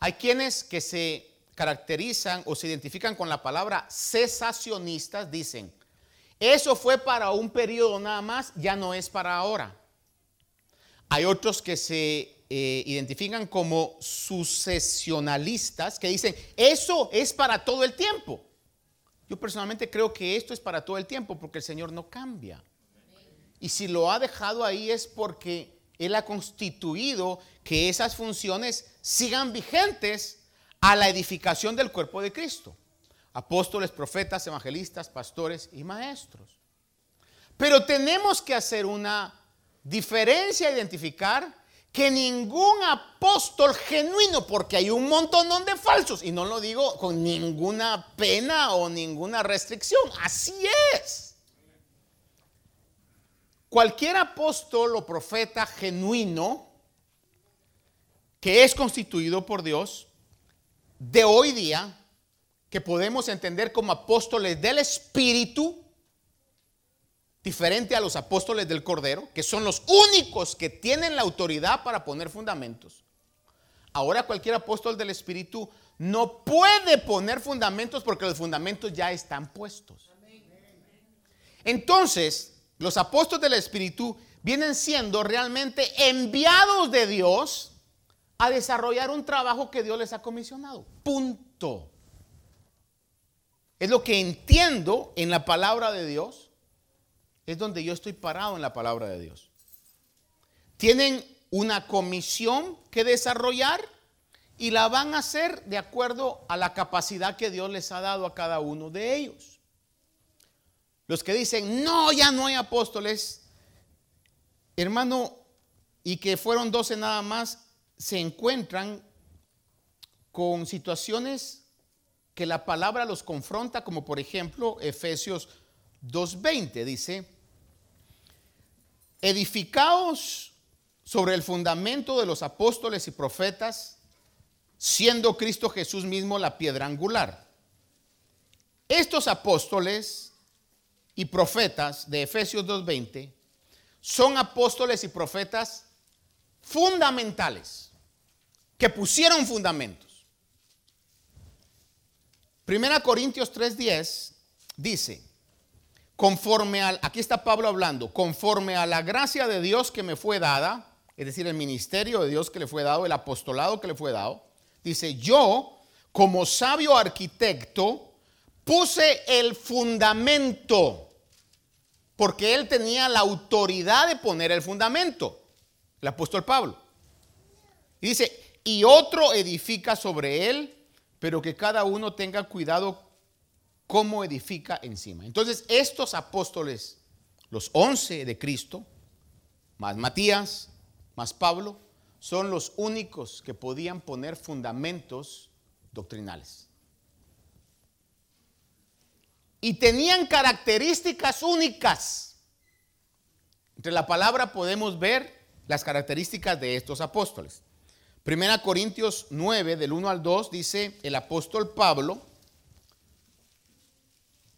Hay 0.00 0.14
quienes 0.14 0.64
que 0.64 0.80
se 0.80 1.36
caracterizan 1.54 2.42
o 2.46 2.56
se 2.56 2.66
identifican 2.66 3.14
con 3.14 3.28
la 3.28 3.40
palabra 3.40 3.86
cesacionistas, 3.88 5.30
dicen, 5.30 5.72
eso 6.40 6.74
fue 6.74 6.98
para 6.98 7.30
un 7.30 7.48
periodo 7.48 8.00
nada 8.00 8.22
más, 8.22 8.52
ya 8.56 8.74
no 8.74 8.92
es 8.92 9.08
para 9.08 9.36
ahora. 9.36 9.78
Hay 11.12 11.26
otros 11.26 11.60
que 11.60 11.76
se 11.76 12.42
eh, 12.48 12.82
identifican 12.86 13.46
como 13.46 13.98
sucesionalistas, 14.00 15.98
que 15.98 16.08
dicen, 16.08 16.34
eso 16.56 17.10
es 17.12 17.34
para 17.34 17.62
todo 17.62 17.84
el 17.84 17.92
tiempo. 17.92 18.42
Yo 19.28 19.38
personalmente 19.38 19.90
creo 19.90 20.10
que 20.10 20.36
esto 20.36 20.54
es 20.54 20.60
para 20.60 20.82
todo 20.82 20.96
el 20.96 21.04
tiempo 21.04 21.38
porque 21.38 21.58
el 21.58 21.64
Señor 21.64 21.92
no 21.92 22.08
cambia. 22.08 22.64
Y 23.60 23.68
si 23.68 23.88
lo 23.88 24.10
ha 24.10 24.18
dejado 24.18 24.64
ahí 24.64 24.90
es 24.90 25.06
porque 25.06 25.78
Él 25.98 26.14
ha 26.14 26.24
constituido 26.24 27.40
que 27.62 27.90
esas 27.90 28.16
funciones 28.16 28.86
sigan 29.02 29.52
vigentes 29.52 30.38
a 30.80 30.96
la 30.96 31.10
edificación 31.10 31.76
del 31.76 31.92
cuerpo 31.92 32.22
de 32.22 32.32
Cristo. 32.32 32.74
Apóstoles, 33.34 33.90
profetas, 33.90 34.46
evangelistas, 34.46 35.10
pastores 35.10 35.68
y 35.72 35.84
maestros. 35.84 36.58
Pero 37.58 37.84
tenemos 37.84 38.40
que 38.40 38.54
hacer 38.54 38.86
una 38.86 39.41
diferencia 39.82 40.70
identificar 40.70 41.62
que 41.92 42.10
ningún 42.10 42.82
apóstol 42.84 43.74
genuino, 43.74 44.46
porque 44.46 44.78
hay 44.78 44.88
un 44.88 45.08
montón 45.08 45.48
de 45.64 45.76
falsos, 45.76 46.22
y 46.22 46.32
no 46.32 46.46
lo 46.46 46.60
digo 46.60 46.96
con 46.96 47.22
ninguna 47.22 48.06
pena 48.16 48.74
o 48.74 48.88
ninguna 48.88 49.42
restricción, 49.42 50.02
así 50.22 50.54
es. 50.94 51.34
Cualquier 53.68 54.16
apóstol 54.16 54.96
o 54.96 55.06
profeta 55.06 55.66
genuino 55.66 56.66
que 58.40 58.64
es 58.64 58.74
constituido 58.74 59.46
por 59.46 59.62
Dios 59.62 60.08
de 60.98 61.24
hoy 61.24 61.52
día, 61.52 61.96
que 62.70 62.80
podemos 62.80 63.28
entender 63.28 63.70
como 63.70 63.92
apóstoles 63.92 64.60
del 64.60 64.78
Espíritu, 64.78 65.81
diferente 67.42 67.96
a 67.96 68.00
los 68.00 68.16
apóstoles 68.16 68.68
del 68.68 68.84
Cordero, 68.84 69.28
que 69.34 69.42
son 69.42 69.64
los 69.64 69.82
únicos 69.86 70.54
que 70.54 70.70
tienen 70.70 71.16
la 71.16 71.22
autoridad 71.22 71.82
para 71.82 72.04
poner 72.04 72.30
fundamentos. 72.30 73.04
Ahora 73.92 74.22
cualquier 74.22 74.54
apóstol 74.54 74.96
del 74.96 75.10
Espíritu 75.10 75.68
no 75.98 76.44
puede 76.44 76.98
poner 76.98 77.40
fundamentos 77.40 78.02
porque 78.02 78.24
los 78.24 78.38
fundamentos 78.38 78.92
ya 78.92 79.12
están 79.12 79.52
puestos. 79.52 80.10
Entonces, 81.64 82.54
los 82.78 82.96
apóstoles 82.96 83.42
del 83.42 83.52
Espíritu 83.54 84.16
vienen 84.42 84.74
siendo 84.74 85.22
realmente 85.22 86.08
enviados 86.08 86.90
de 86.90 87.06
Dios 87.06 87.72
a 88.38 88.50
desarrollar 88.50 89.10
un 89.10 89.24
trabajo 89.24 89.70
que 89.70 89.82
Dios 89.82 89.98
les 89.98 90.12
ha 90.12 90.22
comisionado. 90.22 90.84
Punto. 91.04 91.90
Es 93.78 93.90
lo 93.90 94.02
que 94.02 94.20
entiendo 94.20 95.12
en 95.16 95.30
la 95.30 95.44
palabra 95.44 95.92
de 95.92 96.06
Dios. 96.06 96.51
Es 97.46 97.58
donde 97.58 97.82
yo 97.82 97.92
estoy 97.92 98.12
parado 98.12 98.56
en 98.56 98.62
la 98.62 98.72
palabra 98.72 99.08
de 99.08 99.20
Dios. 99.20 99.50
Tienen 100.76 101.24
una 101.50 101.86
comisión 101.86 102.76
que 102.90 103.04
desarrollar 103.04 103.80
y 104.58 104.70
la 104.70 104.88
van 104.88 105.14
a 105.14 105.18
hacer 105.18 105.64
de 105.64 105.78
acuerdo 105.78 106.44
a 106.48 106.56
la 106.56 106.72
capacidad 106.72 107.36
que 107.36 107.50
Dios 107.50 107.70
les 107.70 107.90
ha 107.92 108.00
dado 108.00 108.26
a 108.26 108.34
cada 108.34 108.60
uno 108.60 108.90
de 108.90 109.16
ellos. 109.16 109.60
Los 111.06 111.22
que 111.24 111.34
dicen, 111.34 111.84
no, 111.84 112.12
ya 112.12 112.30
no 112.30 112.46
hay 112.46 112.54
apóstoles, 112.54 113.42
hermano, 114.76 115.36
y 116.04 116.16
que 116.16 116.36
fueron 116.36 116.70
doce 116.70 116.96
nada 116.96 117.22
más, 117.22 117.66
se 117.98 118.18
encuentran 118.18 119.02
con 120.30 120.66
situaciones 120.66 121.64
que 122.34 122.46
la 122.46 122.64
palabra 122.64 123.04
los 123.04 123.22
confronta, 123.22 123.84
como 123.84 124.04
por 124.04 124.18
ejemplo 124.18 124.78
Efesios 124.80 125.48
2.20 126.02 126.84
dice, 126.84 127.26
edificaos 129.20 130.52
sobre 131.04 131.34
el 131.34 131.42
fundamento 131.42 132.18
de 132.18 132.26
los 132.26 132.42
apóstoles 132.42 133.06
y 133.06 133.12
profetas, 133.12 133.98
siendo 134.78 135.36
Cristo 135.36 135.68
Jesús 135.68 136.04
mismo 136.04 136.38
la 136.38 136.58
piedra 136.58 136.86
angular. 136.86 137.46
Estos 138.88 139.28
apóstoles 139.28 140.32
y 141.14 141.24
profetas 141.26 142.10
de 142.10 142.22
Efesios 142.22 142.66
2.20 142.66 143.32
son 144.00 144.36
apóstoles 144.36 145.04
y 145.04 145.08
profetas 145.08 145.84
fundamentales, 146.60 147.90
que 148.76 148.90
pusieron 148.90 149.46
fundamentos. 149.46 150.26
Primera 152.64 153.00
Corintios 153.00 153.52
3.10 153.52 154.32
dice, 154.76 155.31
conforme 156.22 156.80
al, 156.80 157.00
aquí 157.02 157.18
está 157.18 157.42
Pablo 157.42 157.66
hablando, 157.66 158.14
conforme 158.14 158.76
a 158.76 158.86
la 158.86 159.02
gracia 159.02 159.48
de 159.48 159.60
Dios 159.60 159.90
que 159.90 160.04
me 160.04 160.14
fue 160.14 160.38
dada, 160.38 160.86
es 161.16 161.26
decir, 161.26 161.48
el 161.48 161.54
ministerio 161.54 162.20
de 162.20 162.28
Dios 162.28 162.48
que 162.48 162.60
le 162.60 162.68
fue 162.68 162.84
dado, 162.84 163.04
el 163.04 163.10
apostolado 163.10 163.80
que 163.80 163.88
le 163.88 163.96
fue 163.96 164.12
dado, 164.12 164.44
Dice, 164.84 165.16
yo 165.16 165.80
como 166.12 166.46
sabio 166.46 166.96
arquitecto 166.96 168.12
puse 168.62 169.22
el 169.26 169.56
fundamento, 169.56 171.08
porque 172.14 172.54
él 172.54 172.68
tenía 172.68 173.08
la 173.08 173.18
autoridad 173.18 174.06
de 174.06 174.14
poner 174.14 174.52
el 174.52 174.62
fundamento, 174.62 175.42
el 176.00 176.06
apóstol 176.06 176.44
Pablo. 176.44 176.78
Y 178.00 178.10
dice, 178.10 178.60
y 178.62 178.84
otro 178.84 179.34
edifica 179.34 179.96
sobre 179.96 180.48
él, 180.48 180.72
pero 181.18 181.42
que 181.42 181.56
cada 181.56 181.82
uno 181.82 182.14
tenga 182.14 182.44
cuidado 182.44 183.11
cómo 183.92 184.24
edifica 184.24 184.80
encima. 184.82 185.26
Entonces, 185.26 185.66
estos 185.68 186.14
apóstoles, 186.14 186.96
los 187.50 187.68
once 187.74 188.24
de 188.24 188.38
Cristo, 188.38 188.86
más 189.76 189.98
Matías, 189.98 190.70
más 191.14 191.34
Pablo, 191.34 191.78
son 192.18 192.50
los 192.50 192.72
únicos 192.78 193.42
que 193.42 193.52
podían 193.52 194.00
poner 194.00 194.36
fundamentos 194.36 195.50
doctrinales. 195.92 196.70
Y 199.60 199.74
tenían 199.74 200.26
características 200.26 201.42
únicas. 201.42 202.36
Entre 203.76 203.92
la 203.92 204.06
palabra 204.06 204.54
podemos 204.54 204.98
ver 204.98 205.44
las 205.68 205.84
características 205.84 206.58
de 206.58 206.76
estos 206.76 207.02
apóstoles. 207.02 207.60
Primera 208.22 208.62
Corintios 208.62 209.26
9, 209.28 209.76
del 209.76 209.92
1 209.92 210.08
al 210.08 210.22
2, 210.22 210.50
dice 210.50 210.98
el 211.02 211.14
apóstol 211.14 211.74
Pablo, 211.74 212.31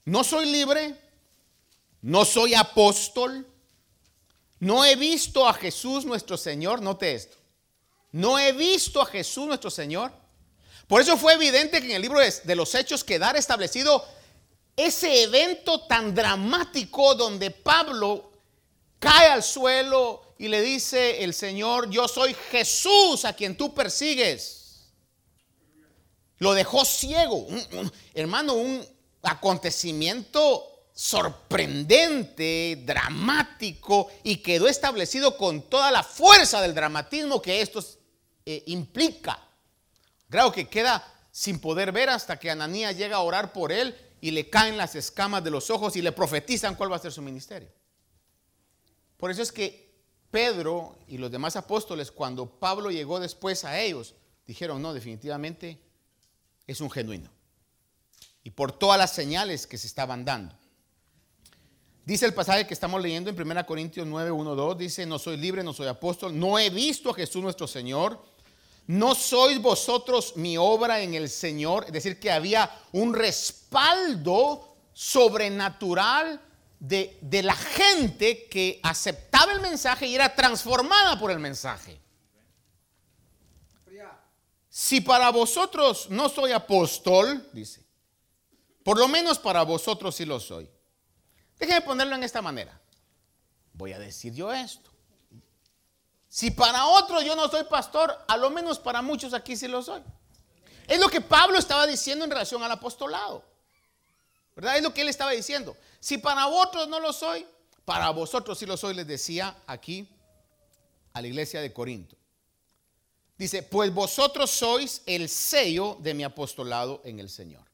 no 0.04 0.24
soy 0.24 0.46
libre, 0.46 0.94
no 2.02 2.24
soy 2.24 2.54
apóstol, 2.54 3.46
no 4.60 4.84
he 4.84 4.96
visto 4.96 5.48
a 5.48 5.54
Jesús 5.54 6.04
nuestro 6.04 6.36
Señor, 6.36 6.82
note 6.82 7.14
esto, 7.14 7.36
no 8.12 8.38
he 8.38 8.52
visto 8.52 9.00
a 9.00 9.06
Jesús 9.06 9.46
nuestro 9.46 9.70
Señor. 9.70 10.12
Por 10.86 11.00
eso 11.00 11.16
fue 11.16 11.34
evidente 11.34 11.80
que 11.80 11.86
en 11.86 11.96
el 11.96 12.02
libro 12.02 12.20
de 12.20 12.56
los 12.56 12.74
Hechos 12.74 13.02
quedara 13.02 13.38
establecido 13.38 14.04
ese 14.76 15.22
evento 15.22 15.86
tan 15.86 16.14
dramático 16.14 17.14
donde 17.14 17.50
Pablo 17.50 18.30
cae 18.98 19.28
al 19.28 19.42
suelo 19.42 20.34
y 20.38 20.48
le 20.48 20.60
dice 20.60 21.22
el 21.22 21.32
Señor, 21.32 21.90
yo 21.90 22.08
soy 22.08 22.34
Jesús 22.50 23.24
a 23.24 23.32
quien 23.32 23.56
tú 23.56 23.72
persigues. 23.72 24.90
Lo 26.38 26.52
dejó 26.52 26.84
ciego. 26.84 27.46
hermano, 28.14 28.54
un 28.54 28.93
acontecimiento 29.24 30.70
sorprendente, 30.94 32.82
dramático 32.86 34.08
y 34.22 34.36
quedó 34.36 34.68
establecido 34.68 35.36
con 35.36 35.62
toda 35.62 35.90
la 35.90 36.04
fuerza 36.04 36.62
del 36.62 36.74
dramatismo 36.74 37.42
que 37.42 37.60
esto 37.60 37.84
eh, 38.46 38.62
implica. 38.66 39.38
Creo 40.30 40.52
que 40.52 40.68
queda 40.68 41.04
sin 41.32 41.58
poder 41.58 41.90
ver 41.90 42.10
hasta 42.10 42.38
que 42.38 42.50
Ananías 42.50 42.96
llega 42.96 43.16
a 43.16 43.22
orar 43.22 43.52
por 43.52 43.72
él 43.72 43.96
y 44.20 44.30
le 44.30 44.48
caen 44.48 44.76
las 44.76 44.94
escamas 44.94 45.42
de 45.42 45.50
los 45.50 45.68
ojos 45.68 45.96
y 45.96 46.02
le 46.02 46.12
profetizan 46.12 46.76
cuál 46.76 46.92
va 46.92 46.96
a 46.96 47.00
ser 47.00 47.12
su 47.12 47.22
ministerio. 47.22 47.68
Por 49.16 49.30
eso 49.30 49.42
es 49.42 49.50
que 49.50 49.92
Pedro 50.30 50.98
y 51.08 51.18
los 51.18 51.30
demás 51.30 51.56
apóstoles, 51.56 52.10
cuando 52.10 52.46
Pablo 52.46 52.90
llegó 52.90 53.20
después 53.20 53.64
a 53.64 53.80
ellos, 53.80 54.14
dijeron, 54.46 54.80
no, 54.80 54.94
definitivamente 54.94 55.78
es 56.66 56.80
un 56.80 56.90
genuino. 56.90 57.33
Y 58.44 58.50
por 58.50 58.70
todas 58.70 58.98
las 58.98 59.12
señales 59.12 59.66
que 59.66 59.78
se 59.78 59.88
estaban 59.88 60.24
dando. 60.24 60.54
Dice 62.04 62.26
el 62.26 62.34
pasaje 62.34 62.66
que 62.66 62.74
estamos 62.74 63.02
leyendo 63.02 63.30
en 63.30 63.40
1 63.40 63.66
Corintios 63.66 64.06
9, 64.06 64.30
1, 64.30 64.54
2, 64.54 64.78
dice, 64.78 65.06
no 65.06 65.18
soy 65.18 65.38
libre, 65.38 65.64
no 65.64 65.72
soy 65.72 65.88
apóstol, 65.88 66.38
no 66.38 66.58
he 66.58 66.70
visto 66.70 67.10
a 67.10 67.14
Jesús 67.14 67.42
nuestro 67.42 67.66
Señor 67.66 68.22
¿No 68.86 69.14
sois 69.14 69.60
vosotros 69.60 70.36
mi 70.36 70.58
obra 70.58 71.00
en 71.00 71.14
el 71.14 71.30
Señor? 71.30 71.84
Es 71.86 71.92
decir, 71.92 72.20
que 72.20 72.30
había 72.30 72.70
un 72.92 73.14
respaldo 73.14 74.76
sobrenatural 74.92 76.40
de, 76.78 77.16
de, 77.22 77.42
la 77.42 77.54
gente 77.54 78.46
que 78.46 78.80
aceptaba 78.82 79.52
el 79.52 79.60
mensaje 79.60 80.06
y 80.06 80.14
era 80.14 80.34
transformada 80.34 81.18
por 81.18 81.30
el 81.30 81.38
mensaje. 81.38 81.98
Si 84.68 85.00
para 85.00 85.30
vosotros 85.30 86.10
no 86.10 86.28
soy 86.28 86.50
apóstol, 86.50 87.48
dice, 87.52 87.83
por 88.84 88.98
lo 88.98 89.08
menos 89.08 89.38
para 89.38 89.62
vosotros 89.62 90.14
sí 90.14 90.24
lo 90.24 90.38
soy. 90.38 90.70
Déjenme 91.58 91.80
ponerlo 91.80 92.14
en 92.14 92.22
esta 92.22 92.42
manera. 92.42 92.80
Voy 93.72 93.92
a 93.92 93.98
decir 93.98 94.32
yo 94.34 94.52
esto. 94.52 94.90
Si 96.28 96.50
para 96.50 96.86
otros 96.86 97.24
yo 97.24 97.34
no 97.34 97.48
soy 97.48 97.64
pastor, 97.64 98.16
a 98.28 98.36
lo 98.36 98.50
menos 98.50 98.78
para 98.78 99.02
muchos 99.02 99.32
aquí 99.34 99.56
sí 99.56 99.66
lo 99.66 99.82
soy. 99.82 100.02
Es 100.86 101.00
lo 101.00 101.08
que 101.08 101.20
Pablo 101.20 101.58
estaba 101.58 101.86
diciendo 101.86 102.24
en 102.24 102.30
relación 102.30 102.62
al 102.62 102.70
apostolado. 102.70 103.44
¿Verdad? 104.54 104.76
Es 104.76 104.82
lo 104.82 104.92
que 104.92 105.00
él 105.00 105.08
estaba 105.08 105.30
diciendo. 105.30 105.76
Si 105.98 106.18
para 106.18 106.46
otros 106.46 106.86
no 106.86 107.00
lo 107.00 107.12
soy, 107.12 107.46
para 107.84 108.10
vosotros 108.10 108.58
sí 108.58 108.66
lo 108.66 108.76
soy, 108.76 108.94
les 108.94 109.06
decía 109.06 109.56
aquí 109.66 110.08
a 111.12 111.20
la 111.20 111.26
iglesia 111.26 111.60
de 111.60 111.72
Corinto. 111.72 112.16
Dice, 113.38 113.62
pues 113.62 113.92
vosotros 113.92 114.50
sois 114.50 115.02
el 115.06 115.28
sello 115.28 115.96
de 116.00 116.14
mi 116.14 116.22
apostolado 116.22 117.00
en 117.04 117.18
el 117.18 117.30
Señor. 117.30 117.64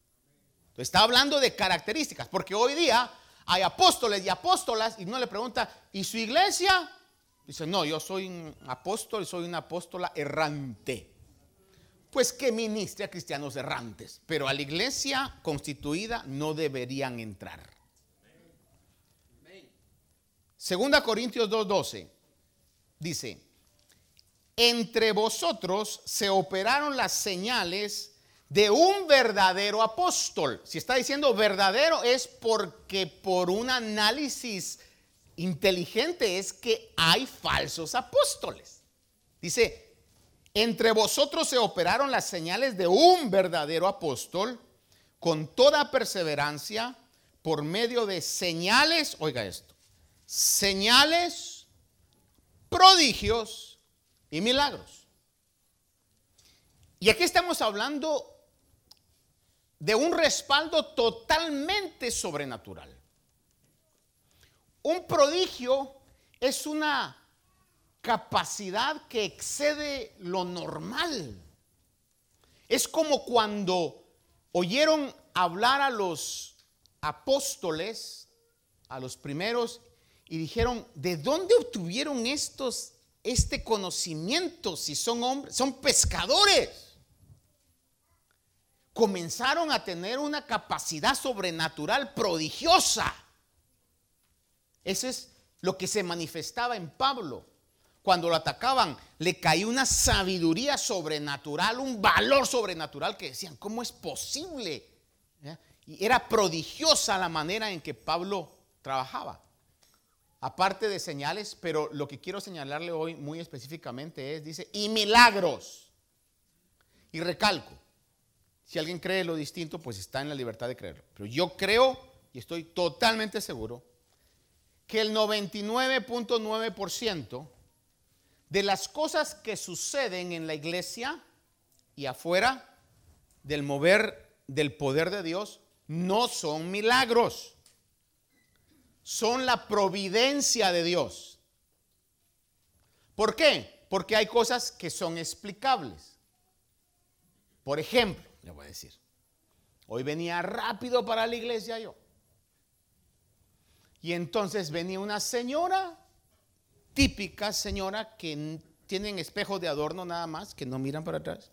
Está 0.81 1.01
hablando 1.01 1.39
de 1.41 1.55
características, 1.55 2.29
porque 2.29 2.55
hoy 2.55 2.75
día 2.75 3.11
hay 3.47 3.63
apóstoles 3.63 4.25
y 4.25 4.29
apóstolas 4.29 4.97
y 4.99 5.05
no 5.05 5.19
le 5.19 5.27
pregunta, 5.27 5.69
¿y 5.93 6.05
su 6.05 6.17
iglesia? 6.17 6.91
Dice, 7.47 7.67
no, 7.67 7.85
yo 7.85 7.99
soy 7.99 8.29
un 8.29 8.55
apóstol, 8.67 9.27
soy 9.27 9.45
una 9.45 9.59
apóstola 9.59 10.13
errante. 10.15 11.11
Pues 12.11 12.33
que 12.33 12.51
ministre 12.51 13.05
a 13.05 13.11
cristianos 13.11 13.57
errantes, 13.57 14.21
pero 14.27 14.49
a 14.49 14.55
la 14.55 14.63
iglesia 14.63 15.39
constituida 15.43 16.25
no 16.27 16.55
deberían 16.55 17.21
entrar. 17.21 17.69
Segunda 20.57 21.03
Corintios 21.03 21.49
2.12 21.49 22.09
dice, 22.99 23.41
entre 24.57 25.13
vosotros 25.13 26.03
se 26.05 26.29
operaron 26.29 26.97
las 26.97 27.13
señales 27.13 28.10
de 28.51 28.69
un 28.69 29.07
verdadero 29.07 29.81
apóstol. 29.81 30.61
Si 30.65 30.77
está 30.77 30.97
diciendo 30.97 31.33
verdadero 31.33 32.03
es 32.03 32.27
porque 32.27 33.07
por 33.07 33.49
un 33.49 33.71
análisis 33.71 34.81
inteligente 35.37 36.37
es 36.39 36.53
que 36.53 36.93
hay 36.97 37.27
falsos 37.27 37.95
apóstoles. 37.95 38.83
Dice, 39.41 39.95
entre 40.53 40.91
vosotros 40.91 41.49
se 41.49 41.59
operaron 41.59 42.11
las 42.11 42.27
señales 42.27 42.77
de 42.77 42.89
un 42.89 43.31
verdadero 43.31 43.87
apóstol 43.87 44.59
con 45.21 45.47
toda 45.47 45.93
perseverancia 45.93 46.97
por 47.43 47.63
medio 47.63 48.05
de 48.05 48.21
señales, 48.21 49.17
oiga 49.21 49.45
esto, 49.45 49.75
señales, 50.27 51.69
prodigios 52.69 53.79
y 54.29 54.41
milagros. 54.41 55.07
Y 56.99 57.11
aquí 57.11 57.23
estamos 57.23 57.63
hablando 57.63 58.40
de 59.81 59.95
un 59.95 60.13
respaldo 60.13 60.85
totalmente 60.85 62.11
sobrenatural. 62.11 62.95
Un 64.83 65.07
prodigio 65.07 65.97
es 66.39 66.67
una 66.67 67.17
capacidad 68.01 69.09
que 69.09 69.25
excede 69.25 70.15
lo 70.19 70.45
normal. 70.45 71.35
Es 72.69 72.87
como 72.87 73.25
cuando 73.25 74.05
oyeron 74.53 75.15
hablar 75.35 75.81
a 75.81 75.91
los 75.91 76.57
apóstoles, 77.01 78.29
a 78.89 79.01
los 79.01 79.17
primeros, 79.17 79.81
y 80.29 80.37
dijeron, 80.37 80.87
¿de 80.95 81.17
dónde 81.17 81.55
obtuvieron 81.55 82.27
estos 82.27 82.93
este 83.23 83.65
conocimiento 83.65 84.77
si 84.77 84.95
son 84.95 85.23
hombres? 85.23 85.57
Son 85.57 85.75
pescadores. 85.81 86.90
Comenzaron 88.93 89.71
a 89.71 89.85
tener 89.85 90.19
una 90.19 90.47
capacidad 90.47 91.15
sobrenatural 91.15 92.13
prodigiosa. 92.15 93.15
Eso 94.85 95.09
es 95.09 95.31
lo 95.61 95.77
que 95.79 95.87
se 95.87 96.03
manifestaba 96.03 96.77
en 96.77 96.91
Pablo. 96.91 97.45
Cuando 98.03 98.29
lo 98.29 98.35
atacaban, 98.35 98.97
le 99.19 99.39
caía 99.39 99.67
una 99.67 99.85
sabiduría 99.85 100.79
sobrenatural, 100.79 101.79
un 101.79 102.01
valor 102.01 102.47
sobrenatural 102.47 103.17
que 103.17 103.31
decían, 103.31 103.57
¿cómo 103.57 103.83
es 103.83 103.93
posible? 103.93 104.89
Y 105.87 106.05
era 106.05 106.29
prodigiosa 106.29 107.19
la 107.19 107.29
manera 107.29 107.71
en 107.71 107.81
que 107.81 107.95
Pablo 107.95 108.51
trabajaba. 108.81 109.43
Aparte 110.41 110.89
de 110.89 110.99
señales, 110.99 111.57
pero 111.61 111.91
lo 111.93 112.09
que 112.09 112.19
quiero 112.19 112.41
señalarle 112.41 112.93
hoy 112.93 113.15
muy 113.15 113.41
específicamente 113.41 114.37
es, 114.37 114.45
dice, 114.45 114.69
y 114.73 114.89
milagros. 114.89 115.91
Y 117.13 117.21
recalco, 117.21 117.73
si 118.71 118.79
alguien 118.79 119.01
cree 119.01 119.25
lo 119.25 119.35
distinto, 119.35 119.81
pues 119.81 119.99
está 119.99 120.21
en 120.21 120.29
la 120.29 120.35
libertad 120.37 120.69
de 120.69 120.77
creerlo. 120.77 121.03
Pero 121.15 121.27
yo 121.27 121.57
creo 121.57 121.99
y 122.33 122.39
estoy 122.39 122.63
totalmente 122.63 123.41
seguro 123.41 123.83
que 124.87 125.01
el 125.01 125.13
99.9% 125.13 127.49
de 128.49 128.63
las 128.63 128.87
cosas 128.87 129.35
que 129.35 129.57
suceden 129.57 130.31
en 130.31 130.47
la 130.47 130.55
iglesia 130.55 131.21
y 131.97 132.07
afuera 132.07 132.79
del 133.43 133.65
mover 133.65 134.37
del 134.47 134.77
poder 134.77 135.11
de 135.11 135.25
Dios 135.25 135.59
no 135.89 136.29
son 136.29 136.71
milagros, 136.71 137.57
son 139.03 139.47
la 139.47 139.67
providencia 139.67 140.71
de 140.71 140.85
Dios. 140.85 141.41
¿Por 143.17 143.35
qué? 143.35 143.85
Porque 143.89 144.15
hay 144.15 144.27
cosas 144.27 144.71
que 144.71 144.91
son 144.91 145.19
explicables. 145.19 146.21
Por 147.65 147.81
ejemplo, 147.81 148.30
le 148.43 148.51
voy 148.51 148.65
a 148.65 148.69
decir, 148.69 148.93
hoy 149.87 150.03
venía 150.03 150.43
rápido 150.43 151.05
para 151.05 151.27
la 151.27 151.37
iglesia 151.37 151.79
yo. 151.79 151.95
Y 154.03 154.13
entonces 154.13 154.71
venía 154.71 154.99
una 154.99 155.21
señora, 155.21 155.99
típica 156.95 157.53
señora, 157.53 158.17
que 158.17 158.61
tienen 158.87 159.19
espejos 159.19 159.61
de 159.61 159.69
adorno 159.69 160.05
nada 160.05 160.27
más, 160.27 160.55
que 160.55 160.67
no 160.67 160.79
miran 160.79 161.05
para 161.05 161.19
atrás. 161.19 161.51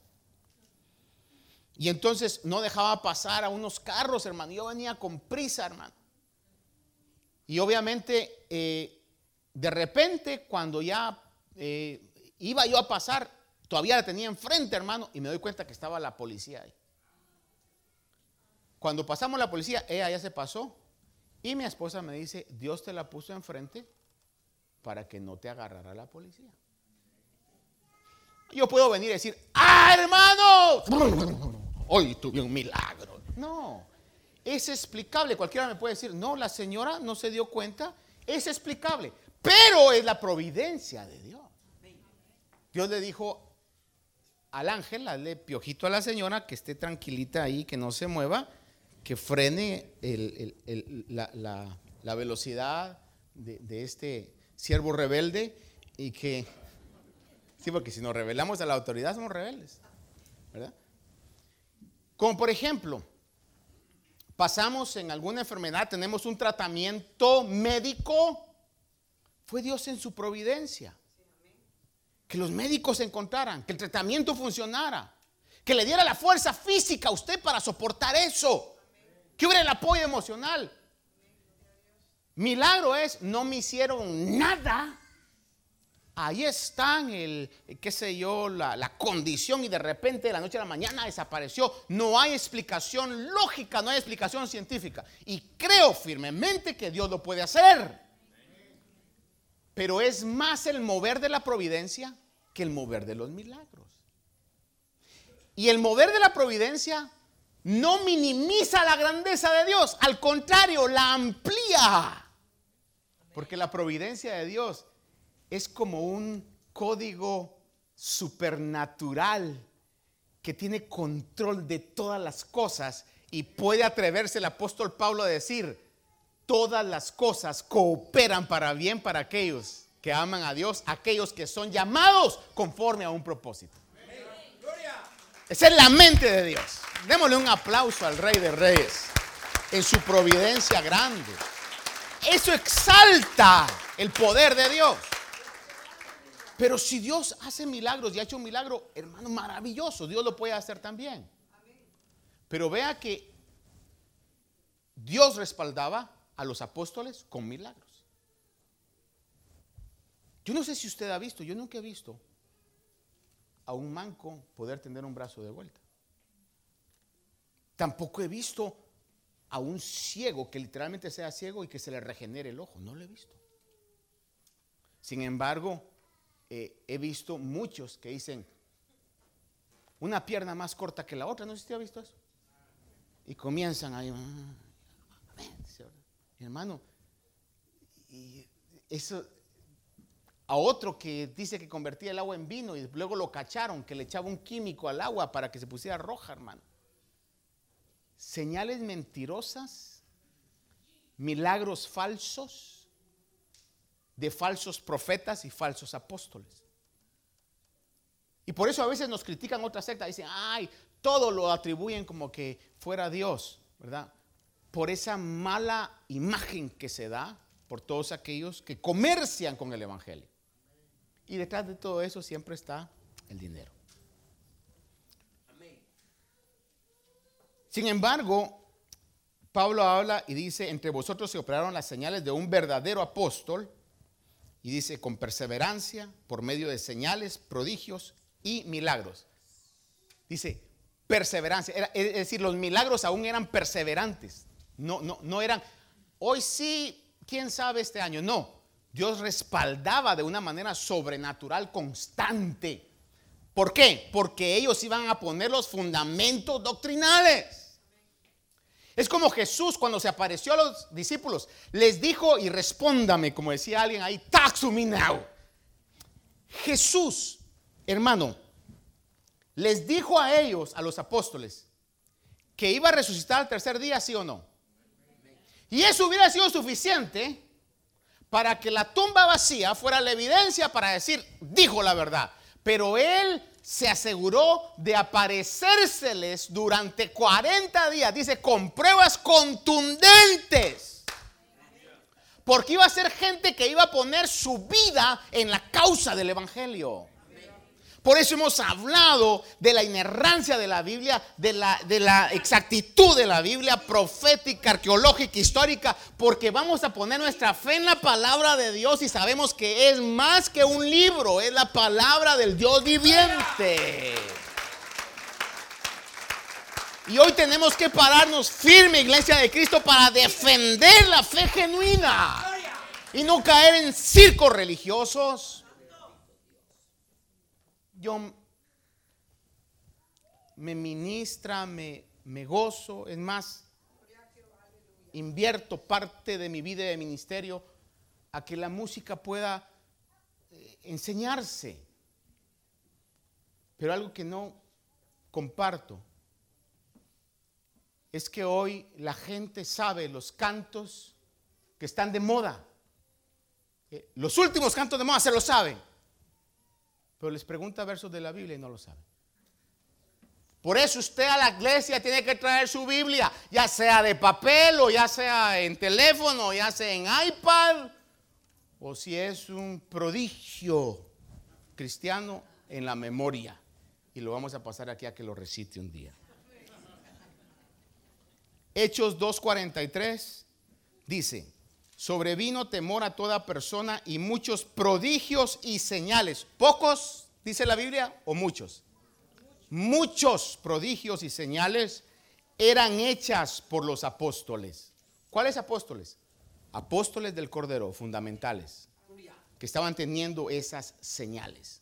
Y 1.76 1.89
entonces 1.89 2.41
no 2.43 2.62
dejaba 2.62 3.02
pasar 3.02 3.43
a 3.43 3.50
unos 3.50 3.80
carros, 3.80 4.26
hermano. 4.26 4.52
Yo 4.52 4.65
venía 4.65 4.95
con 4.95 5.19
prisa, 5.19 5.65
hermano. 5.65 5.93
Y 7.45 7.60
obviamente, 7.60 8.45
eh, 8.50 9.04
de 9.54 9.69
repente, 9.69 10.47
cuando 10.50 10.82
ya 10.82 11.21
eh, 11.56 12.34
iba 12.39 12.65
yo 12.65 12.78
a 12.78 12.88
pasar, 12.88 13.30
todavía 13.67 13.97
la 13.97 14.03
tenía 14.03 14.27
enfrente, 14.27 14.75
hermano, 14.75 15.10
y 15.13 15.21
me 15.21 15.30
doy 15.30 15.39
cuenta 15.39 15.65
que 15.65 15.73
estaba 15.73 15.99
la 15.99 16.15
policía 16.15 16.62
ahí. 16.63 16.73
Cuando 18.80 19.06
pasamos 19.06 19.39
la 19.39 19.49
policía, 19.49 19.86
ella 19.88 20.10
ya 20.10 20.19
se 20.19 20.32
pasó 20.32 20.75
y 21.41 21.56
mi 21.56 21.65
esposa 21.65 22.01
me 22.01 22.13
dice, 22.13 22.45
Dios 22.49 22.84
te 22.84 22.93
la 22.93 23.10
puso 23.10 23.34
enfrente 23.34 23.88
para 24.82 25.08
que 25.08 25.19
no 25.19 25.38
te 25.38 25.49
agarrara 25.49 25.93
la 25.93 26.06
policía. 26.06 26.51
Yo 28.51 28.67
puedo 28.67 28.89
venir 28.89 29.10
y 29.10 29.13
decir, 29.13 29.38
¡ah, 29.53 29.95
hermano! 29.97 31.58
Hoy 31.88 32.15
tuve 32.15 32.41
un 32.41 32.51
milagro. 32.51 33.21
No, 33.36 33.86
es 34.43 34.69
explicable. 34.69 35.36
Cualquiera 35.36 35.67
me 35.67 35.75
puede 35.75 35.95
decir, 35.95 36.13
no, 36.13 36.36
la 36.36 36.49
señora 36.49 36.99
no 36.99 37.15
se 37.15 37.30
dio 37.30 37.49
cuenta. 37.49 37.93
Es 38.25 38.47
explicable, 38.47 39.12
pero 39.41 39.91
es 39.91 40.03
la 40.03 40.19
providencia 40.19 41.06
de 41.06 41.17
Dios. 41.19 41.41
Dios 42.73 42.89
le 42.89 42.99
dijo 42.99 43.46
al 44.51 44.69
ángel, 44.69 45.05
dale 45.05 45.36
piojito 45.36 45.88
a 45.88 45.89
la 45.89 46.01
señora, 46.01 46.45
que 46.45 46.55
esté 46.55 46.75
tranquilita 46.75 47.43
ahí, 47.43 47.65
que 47.65 47.77
no 47.77 47.91
se 47.91 48.07
mueva 48.07 48.49
que 49.07 49.15
frene 49.15 49.93
la, 51.07 52.13
velocidad 52.13 52.99
de, 53.33 53.81
este 53.81 54.33
siervo 54.57 54.91
rebelde 54.91 55.57
y 55.95 56.12
que, 56.12 56.45
sí, 57.57 57.71
porque 57.71 57.89
si 57.89 58.01
nos 58.01 58.13
rebelamos 58.13 58.60
a 58.60 58.65
la 58.65 58.73
autoridad 58.73 59.15
somos 59.15 59.31
rebeldes, 59.31 59.79
¿verdad? 60.51 60.73
Como 62.17 62.36
por 62.36 62.49
ejemplo, 62.49 63.01
pasamos 64.36 64.97
en 64.97 65.10
alguna 65.10 65.39
enfermedad, 65.39 65.88
tenemos 65.88 66.25
un 66.25 66.38
tratamiento 66.38 67.45
médico, 67.45 68.45
fue 69.45 69.62
Dios 69.62 69.88
en 69.88 69.97
su 69.97 70.13
providencia. 70.13 70.93
Que 72.27 72.37
los 72.37 72.51
médicos 72.51 72.99
encontraran, 72.99 73.63
que 73.63 73.71
el 73.71 73.77
tratamiento 73.77 74.35
funcionara, 74.35 75.13
que 75.63 75.73
le 75.73 75.85
diera 75.85 76.03
la 76.03 76.15
fuerza 76.15 76.53
física 76.53 77.09
a 77.09 77.11
usted 77.11 77.41
para 77.41 77.59
soportar 77.59 78.15
eso. 78.15 78.75
¿Qué 79.35 79.45
hubiera 79.45 79.61
el 79.61 79.67
apoyo 79.67 80.01
emocional? 80.01 80.71
Milagro 82.35 82.95
es, 82.95 83.21
no 83.21 83.43
me 83.43 83.57
hicieron 83.57 84.37
nada. 84.37 84.99
Ahí 86.15 86.45
están 86.45 87.11
el, 87.11 87.49
qué 87.79 87.91
sé 87.91 88.17
yo, 88.17 88.49
la, 88.49 88.75
la, 88.75 88.97
condición 88.97 89.63
y 89.63 89.67
de 89.67 89.77
repente 89.77 90.27
de 90.27 90.33
la 90.33 90.39
noche 90.39 90.57
a 90.57 90.61
la 90.61 90.65
mañana 90.65 91.05
desapareció. 91.05 91.71
No 91.89 92.19
hay 92.19 92.33
explicación 92.33 93.27
lógica, 93.31 93.81
no 93.81 93.91
hay 93.91 93.97
explicación 93.97 94.47
científica. 94.47 95.05
Y 95.25 95.39
creo 95.57 95.93
firmemente 95.93 96.75
que 96.75 96.89
Dios 96.89 97.09
lo 97.09 97.21
puede 97.21 97.43
hacer. 97.43 98.07
Pero 99.77 100.01
es 100.01 100.23
más 100.23 100.65
el 100.65 100.81
mover 100.81 101.19
de 101.19 101.29
la 101.29 101.43
providencia 101.43 102.11
que 102.51 102.63
el 102.63 102.71
mover 102.71 103.05
de 103.05 103.13
los 103.13 103.29
milagros. 103.29 103.85
Y 105.55 105.69
el 105.69 105.77
mover 105.77 106.11
de 106.11 106.17
la 106.17 106.33
providencia 106.33 107.11
no 107.61 108.03
minimiza 108.03 108.83
la 108.83 108.95
grandeza 108.95 109.53
de 109.53 109.65
Dios, 109.65 109.95
al 109.99 110.19
contrario, 110.19 110.87
la 110.87 111.13
amplía. 111.13 112.25
Porque 113.35 113.55
la 113.55 113.69
providencia 113.69 114.33
de 114.33 114.47
Dios 114.47 114.87
es 115.51 115.69
como 115.69 116.01
un 116.01 116.43
código 116.73 117.59
supernatural 117.93 119.63
que 120.41 120.55
tiene 120.55 120.87
control 120.87 121.67
de 121.67 121.77
todas 121.77 122.19
las 122.19 122.43
cosas 122.45 123.05
y 123.29 123.43
puede 123.43 123.83
atreverse 123.83 124.39
el 124.39 124.45
apóstol 124.45 124.93
Pablo 124.93 125.21
a 125.21 125.27
decir, 125.27 125.87
todas 126.47 126.83
las 126.83 127.12
cosas 127.12 127.62
cooperan 127.62 128.47
para 128.47 128.73
bien 128.73 128.99
para 128.99 129.19
aquellos 129.19 129.86
que 130.01 130.12
aman 130.12 130.41
a 130.43 130.55
Dios, 130.55 130.81
aquellos 130.88 131.33
que 131.33 131.45
son 131.45 131.71
llamados 131.71 132.39
conforme 132.55 133.05
a 133.05 133.12
un 133.12 133.23
propósito. 133.23 133.77
Esa 135.47 135.67
es 135.67 135.75
la 135.75 135.89
mente 135.89 136.29
de 136.29 136.43
Dios. 136.43 136.79
Démosle 137.07 137.38
un 137.38 137.47
aplauso 137.47 138.05
al 138.05 138.17
Rey 138.17 138.36
de 138.36 138.51
Reyes 138.51 139.05
en 139.71 139.83
su 139.83 139.99
providencia 139.99 140.81
grande. 140.81 141.31
Eso 142.29 142.53
exalta 142.53 143.67
el 143.97 144.10
poder 144.12 144.55
de 144.55 144.69
Dios. 144.69 144.97
Pero 146.57 146.77
si 146.77 146.99
Dios 146.99 147.38
hace 147.41 147.65
milagros 147.65 148.15
y 148.15 148.19
ha 148.19 148.23
hecho 148.23 148.38
un 148.38 148.43
milagro, 148.43 148.91
hermano, 148.95 149.29
maravilloso, 149.29 150.07
Dios 150.07 150.23
lo 150.23 150.36
puede 150.36 150.53
hacer 150.53 150.79
también. 150.79 151.29
Pero 152.47 152.69
vea 152.69 152.99
que 152.99 153.31
Dios 154.95 155.36
respaldaba 155.36 156.16
a 156.38 156.45
los 156.45 156.62
apóstoles 156.62 157.26
con 157.30 157.47
milagros. 157.47 158.06
Yo 160.45 160.54
no 160.54 160.63
sé 160.63 160.76
si 160.76 160.88
usted 160.88 161.10
ha 161.10 161.19
visto, 161.19 161.43
yo 161.43 161.56
nunca 161.56 161.78
he 161.78 161.82
visto 161.82 162.17
a 163.65 163.73
un 163.73 163.91
manco 163.91 164.41
poder 164.56 164.80
tener 164.80 165.04
un 165.04 165.13
brazo 165.13 165.43
de 165.43 165.52
vuelta. 165.52 165.82
Tampoco 167.76 168.21
he 168.21 168.28
visto 168.28 168.78
a 169.50 169.60
un 169.60 169.80
ciego 169.80 170.50
que 170.50 170.60
literalmente 170.60 171.12
sea 171.12 171.32
ciego 171.32 171.63
y 171.63 171.67
que 171.67 171.80
se 171.80 171.91
le 171.91 172.00
regenere 172.00 172.50
el 172.52 172.60
ojo. 172.60 172.80
No 172.80 172.95
lo 172.95 173.04
he 173.04 173.08
visto. 173.08 173.34
Sin 175.02 175.21
embargo, 175.21 175.84
eh, 176.50 176.84
he 176.88 176.97
visto 176.97 177.38
muchos 177.38 177.97
que 177.97 178.10
dicen 178.10 178.45
una 180.00 180.26
pierna 180.26 180.56
más 180.56 180.76
corta 180.76 181.06
que 181.06 181.15
la 181.15 181.28
otra. 181.28 181.45
No 181.45 181.54
sé 181.54 181.58
si 181.58 181.63
usted 181.63 181.76
ha 181.76 181.80
visto 181.80 182.00
eso. 182.00 182.13
Y 183.26 183.36
comienzan 183.36 183.93
ahí. 183.93 184.13
Hermano, 186.39 186.82
eso 188.89 189.26
a 190.47 190.56
otro 190.56 190.97
que 190.97 191.28
dice 191.28 191.60
que 191.60 191.67
convertía 191.67 192.12
el 192.12 192.19
agua 192.19 192.36
en 192.36 192.47
vino 192.47 192.76
y 192.78 192.88
luego 192.93 193.15
lo 193.15 193.32
cacharon, 193.32 193.84
que 193.84 193.95
le 193.95 194.04
echaba 194.04 194.28
un 194.28 194.38
químico 194.38 194.88
al 194.88 195.02
agua 195.02 195.32
para 195.32 195.52
que 195.52 195.60
se 195.60 195.67
pusiera 195.67 195.97
roja, 195.97 196.32
hermano. 196.32 196.62
Señales 198.15 198.80
mentirosas, 198.80 200.04
milagros 201.17 201.88
falsos 201.88 202.88
de 204.15 204.32
falsos 204.32 204.80
profetas 204.80 205.43
y 205.43 205.50
falsos 205.50 205.93
apóstoles. 205.93 206.63
Y 208.45 208.54
por 208.54 208.69
eso 208.69 208.82
a 208.82 208.88
veces 208.88 209.10
nos 209.10 209.26
critican 209.26 209.63
otras 209.65 209.84
sectas, 209.84 210.08
dicen, 210.08 210.28
ay, 210.30 210.69
todo 211.02 211.30
lo 211.30 211.52
atribuyen 211.52 212.06
como 212.06 212.32
que 212.32 212.58
fuera 212.80 213.10
Dios, 213.10 213.60
¿verdad? 213.78 214.12
Por 214.71 214.89
esa 214.89 215.17
mala 215.17 216.03
imagen 216.08 216.69
que 216.69 216.89
se 216.89 217.10
da 217.10 217.39
por 217.67 217.82
todos 217.82 218.12
aquellos 218.12 218.62
que 218.62 218.80
comercian 218.80 219.56
con 219.56 219.73
el 219.73 219.82
Evangelio. 219.82 220.27
Y 221.27 221.38
detrás 221.38 221.67
de 221.67 221.75
todo 221.75 222.01
eso 222.01 222.21
siempre 222.21 222.56
está 222.56 222.89
el 223.30 223.39
dinero. 223.39 223.71
Sin 227.69 227.88
embargo, 227.88 228.58
Pablo 229.51 229.84
habla 229.84 230.23
y 230.27 230.34
dice, 230.34 230.69
entre 230.69 230.89
vosotros 230.89 231.30
se 231.30 231.38
operaron 231.38 231.75
las 231.75 231.86
señales 231.86 232.23
de 232.23 232.32
un 232.32 232.49
verdadero 232.49 233.01
apóstol, 233.01 233.71
y 234.63 234.71
dice, 234.71 234.99
con 234.99 235.17
perseverancia, 235.17 236.12
por 236.25 236.41
medio 236.41 236.69
de 236.69 236.80
señales, 236.80 237.38
prodigios 237.38 238.15
y 238.41 238.63
milagros. 238.63 239.27
Dice, 240.27 240.63
perseverancia, 241.06 241.91
es 241.93 242.15
decir, 242.15 242.41
los 242.41 242.56
milagros 242.56 243.06
aún 243.06 243.25
eran 243.25 243.45
perseverantes, 243.45 244.46
no, 244.77 245.01
no, 245.01 245.19
no 245.21 245.41
eran, 245.41 245.61
hoy 246.19 246.41
sí, 246.41 247.15
quién 247.25 247.51
sabe 247.51 247.81
este 247.81 248.01
año, 248.01 248.21
no, 248.21 248.57
Dios 248.91 249.19
respaldaba 249.19 250.15
de 250.15 250.23
una 250.23 250.41
manera 250.41 250.73
sobrenatural 250.73 251.71
constante. 251.71 252.89
¿Por 253.53 253.73
qué? 253.73 254.09
Porque 254.11 254.55
ellos 254.55 254.83
iban 254.83 255.09
a 255.09 255.19
poner 255.19 255.51
los 255.51 255.67
fundamentos 255.67 256.63
doctrinales. 256.63 257.79
Es 258.95 259.07
como 259.07 259.29
Jesús 259.29 259.77
cuando 259.77 259.99
se 259.99 260.07
apareció 260.07 260.53
a 260.53 260.57
los 260.57 260.87
discípulos, 260.89 261.47
les 261.71 262.01
dijo 262.01 262.39
y 262.39 262.49
respóndame, 262.49 263.33
como 263.33 263.51
decía 263.51 263.83
alguien 263.83 264.01
ahí, 264.01 264.17
taxumi 264.31 264.85
now. 264.85 265.23
Jesús, 266.63 267.37
hermano, 267.85 268.35
les 269.53 269.85
dijo 269.85 270.19
a 270.19 270.39
ellos, 270.39 270.73
a 270.75 270.81
los 270.81 270.97
apóstoles, 270.97 271.67
que 272.55 272.71
iba 272.71 272.89
a 272.89 272.91
resucitar 272.91 273.41
al 273.41 273.49
tercer 273.49 273.77
día, 273.77 274.01
sí 274.01 274.15
o 274.15 274.23
no. 274.23 274.43
Y 275.69 275.84
eso 275.84 276.08
hubiera 276.08 276.30
sido 276.30 276.49
suficiente 276.49 277.43
para 278.30 278.60
que 278.60 278.71
la 278.71 278.93
tumba 278.93 279.25
vacía 279.25 279.75
fuera 279.75 280.01
la 280.01 280.12
evidencia 280.12 280.69
para 280.69 280.91
decir, 280.91 281.25
dijo 281.39 281.82
la 281.84 281.93
verdad. 281.93 282.32
Pero 282.63 282.97
él 282.97 283.41
se 283.62 283.89
aseguró 283.89 284.73
de 284.77 284.95
aparecérseles 284.95 286.53
durante 286.53 287.12
40 287.12 287.89
días, 287.89 288.13
dice, 288.13 288.39
con 288.41 288.71
pruebas 288.71 289.17
contundentes. 289.17 291.03
Porque 292.43 292.73
iba 292.73 292.86
a 292.86 292.89
ser 292.89 293.12
gente 293.12 293.56
que 293.56 293.67
iba 293.67 293.84
a 293.84 293.91
poner 293.91 294.27
su 294.27 294.58
vida 294.67 295.21
en 295.32 295.51
la 295.51 295.69
causa 295.69 296.15
del 296.15 296.30
Evangelio. 296.30 297.10
Por 298.08 298.17
eso 298.17 298.36
hemos 298.36 298.58
hablado 298.62 299.43
de 299.60 299.74
la 299.74 299.84
inerrancia 299.84 300.58
de 300.58 300.65
la 300.65 300.82
Biblia, 300.82 301.22
de 301.36 301.52
la, 301.52 302.30
exactitud 302.32 303.17
de 303.17 303.26
la 303.26 303.41
Biblia 303.41 303.76
profética, 303.76 304.70
arqueológica, 304.70 305.38
histórica, 305.38 305.93
porque 306.15 306.50
vamos 306.50 306.86
a 306.86 306.93
poner 306.93 307.20
nuestra 307.20 307.54
fe 307.54 307.76
en 307.76 307.84
la 307.84 308.00
palabra 308.00 308.56
de 308.56 308.72
Dios 308.72 309.02
y 309.02 309.10
sabemos 309.10 309.54
que 309.54 309.89
es 309.89 310.00
más 310.00 310.50
que 310.50 310.63
un 310.63 310.89
libro, 310.89 311.41
es 311.41 311.52
la 311.52 311.74
palabra 311.74 312.38
del 312.38 312.58
Dios 312.58 312.82
viviente. 312.82 314.15
Y 317.08 317.17
hoy 317.17 317.34
tenemos 317.34 317.76
que 317.76 317.89
pararnos 317.89 318.50
firme, 318.50 319.02
iglesia 319.02 319.36
de 319.36 319.52
Cristo, 319.52 319.82
para 319.82 320.12
defender 320.12 321.10
la 321.10 321.24
fe 321.24 321.46
genuina 321.50 322.58
y 323.12 323.24
no 323.24 323.43
caer 323.43 323.84
en 323.84 323.93
circos 323.93 324.54
religiosos 324.54 325.65
yo 327.99 328.33
me 330.55 330.75
ministra, 330.75 331.65
me, 331.65 332.05
me 332.25 332.45
gozo, 332.45 333.07
es 333.07 333.17
más, 333.17 333.65
invierto 335.13 335.81
parte 335.81 336.38
de 336.38 336.49
mi 336.49 336.62
vida 336.62 336.83
de 336.83 336.97
ministerio 336.97 337.63
a 338.31 338.43
que 338.43 338.55
la 338.55 338.69
música 338.69 339.15
pueda 339.15 339.67
eh, 340.51 340.77
enseñarse. 340.83 341.86
Pero 343.77 343.93
algo 343.93 344.13
que 344.13 344.23
no 344.23 344.53
comparto 345.31 345.99
es 348.12 348.29
que 348.29 348.43
hoy 348.43 348.88
la 348.97 349.13
gente 349.13 349.65
sabe 349.65 350.07
los 350.07 350.31
cantos 350.31 351.15
que 351.77 351.86
están 351.86 352.12
de 352.12 352.19
moda. 352.19 352.63
Eh, 353.91 354.12
los 354.15 354.38
últimos 354.38 354.73
cantos 354.73 354.97
de 354.97 355.05
moda 355.05 355.19
se 355.19 355.31
lo 355.31 355.39
saben. 355.39 355.77
Pero 357.19 357.32
les 357.32 357.43
pregunta 357.43 357.84
versos 357.86 358.12
de 358.12 358.21
la 358.21 358.32
Biblia 358.32 358.56
y 358.56 358.60
no 358.60 358.69
lo 358.69 358.77
saben. 358.77 359.03
Por 360.62 360.77
eso 360.77 360.99
usted 360.99 361.23
a 361.23 361.38
la 361.38 361.49
iglesia 361.51 362.01
tiene 362.01 362.23
que 362.23 362.36
traer 362.36 362.67
su 362.67 362.86
Biblia, 362.86 363.32
ya 363.49 363.67
sea 363.67 364.03
de 364.03 364.15
papel 364.15 364.80
o 364.80 364.89
ya 364.89 365.08
sea 365.08 365.62
en 365.62 365.77
teléfono, 365.77 366.53
ya 366.53 366.71
sea 366.71 366.91
en 366.91 367.06
iPad, 367.27 367.89
o 368.80 368.93
si 368.93 369.15
es 369.15 369.49
un 369.49 369.80
prodigio 369.80 370.99
cristiano 371.75 372.43
en 372.67 372.86
la 372.86 372.95
memoria. 372.95 373.60
Y 374.13 374.19
lo 374.19 374.32
vamos 374.32 374.53
a 374.56 374.63
pasar 374.63 374.89
aquí 374.89 375.06
a 375.06 375.13
que 375.13 375.23
lo 375.23 375.34
recite 375.36 375.80
un 375.80 375.91
día. 375.91 376.13
Hechos 378.73 379.17
2.43 379.17 380.43
dice, 381.06 381.53
sobrevino 381.97 382.69
temor 382.69 383.03
a 383.03 383.15
toda 383.15 383.45
persona 383.45 384.01
y 384.05 384.19
muchos 384.19 384.63
prodigios 384.63 385.60
y 385.63 385.79
señales. 385.79 386.45
¿Pocos, 386.57 387.25
dice 387.43 387.65
la 387.65 387.75
Biblia, 387.75 388.15
o 388.23 388.36
muchos? 388.36 388.83
Muchos 389.71 390.60
prodigios 390.62 391.23
y 391.23 391.29
señales 391.29 392.03
eran 392.57 392.99
hechas 392.99 393.62
por 393.62 393.83
los 393.83 394.03
apóstoles. 394.03 394.93
¿Cuáles 395.31 395.57
apóstoles? 395.57 396.17
Apóstoles 396.71 397.33
del 397.36 397.49
Cordero, 397.49 397.91
fundamentales, 397.91 398.88
que 399.57 399.65
estaban 399.65 399.95
teniendo 399.95 400.51
esas 400.51 400.93
señales. 401.01 401.81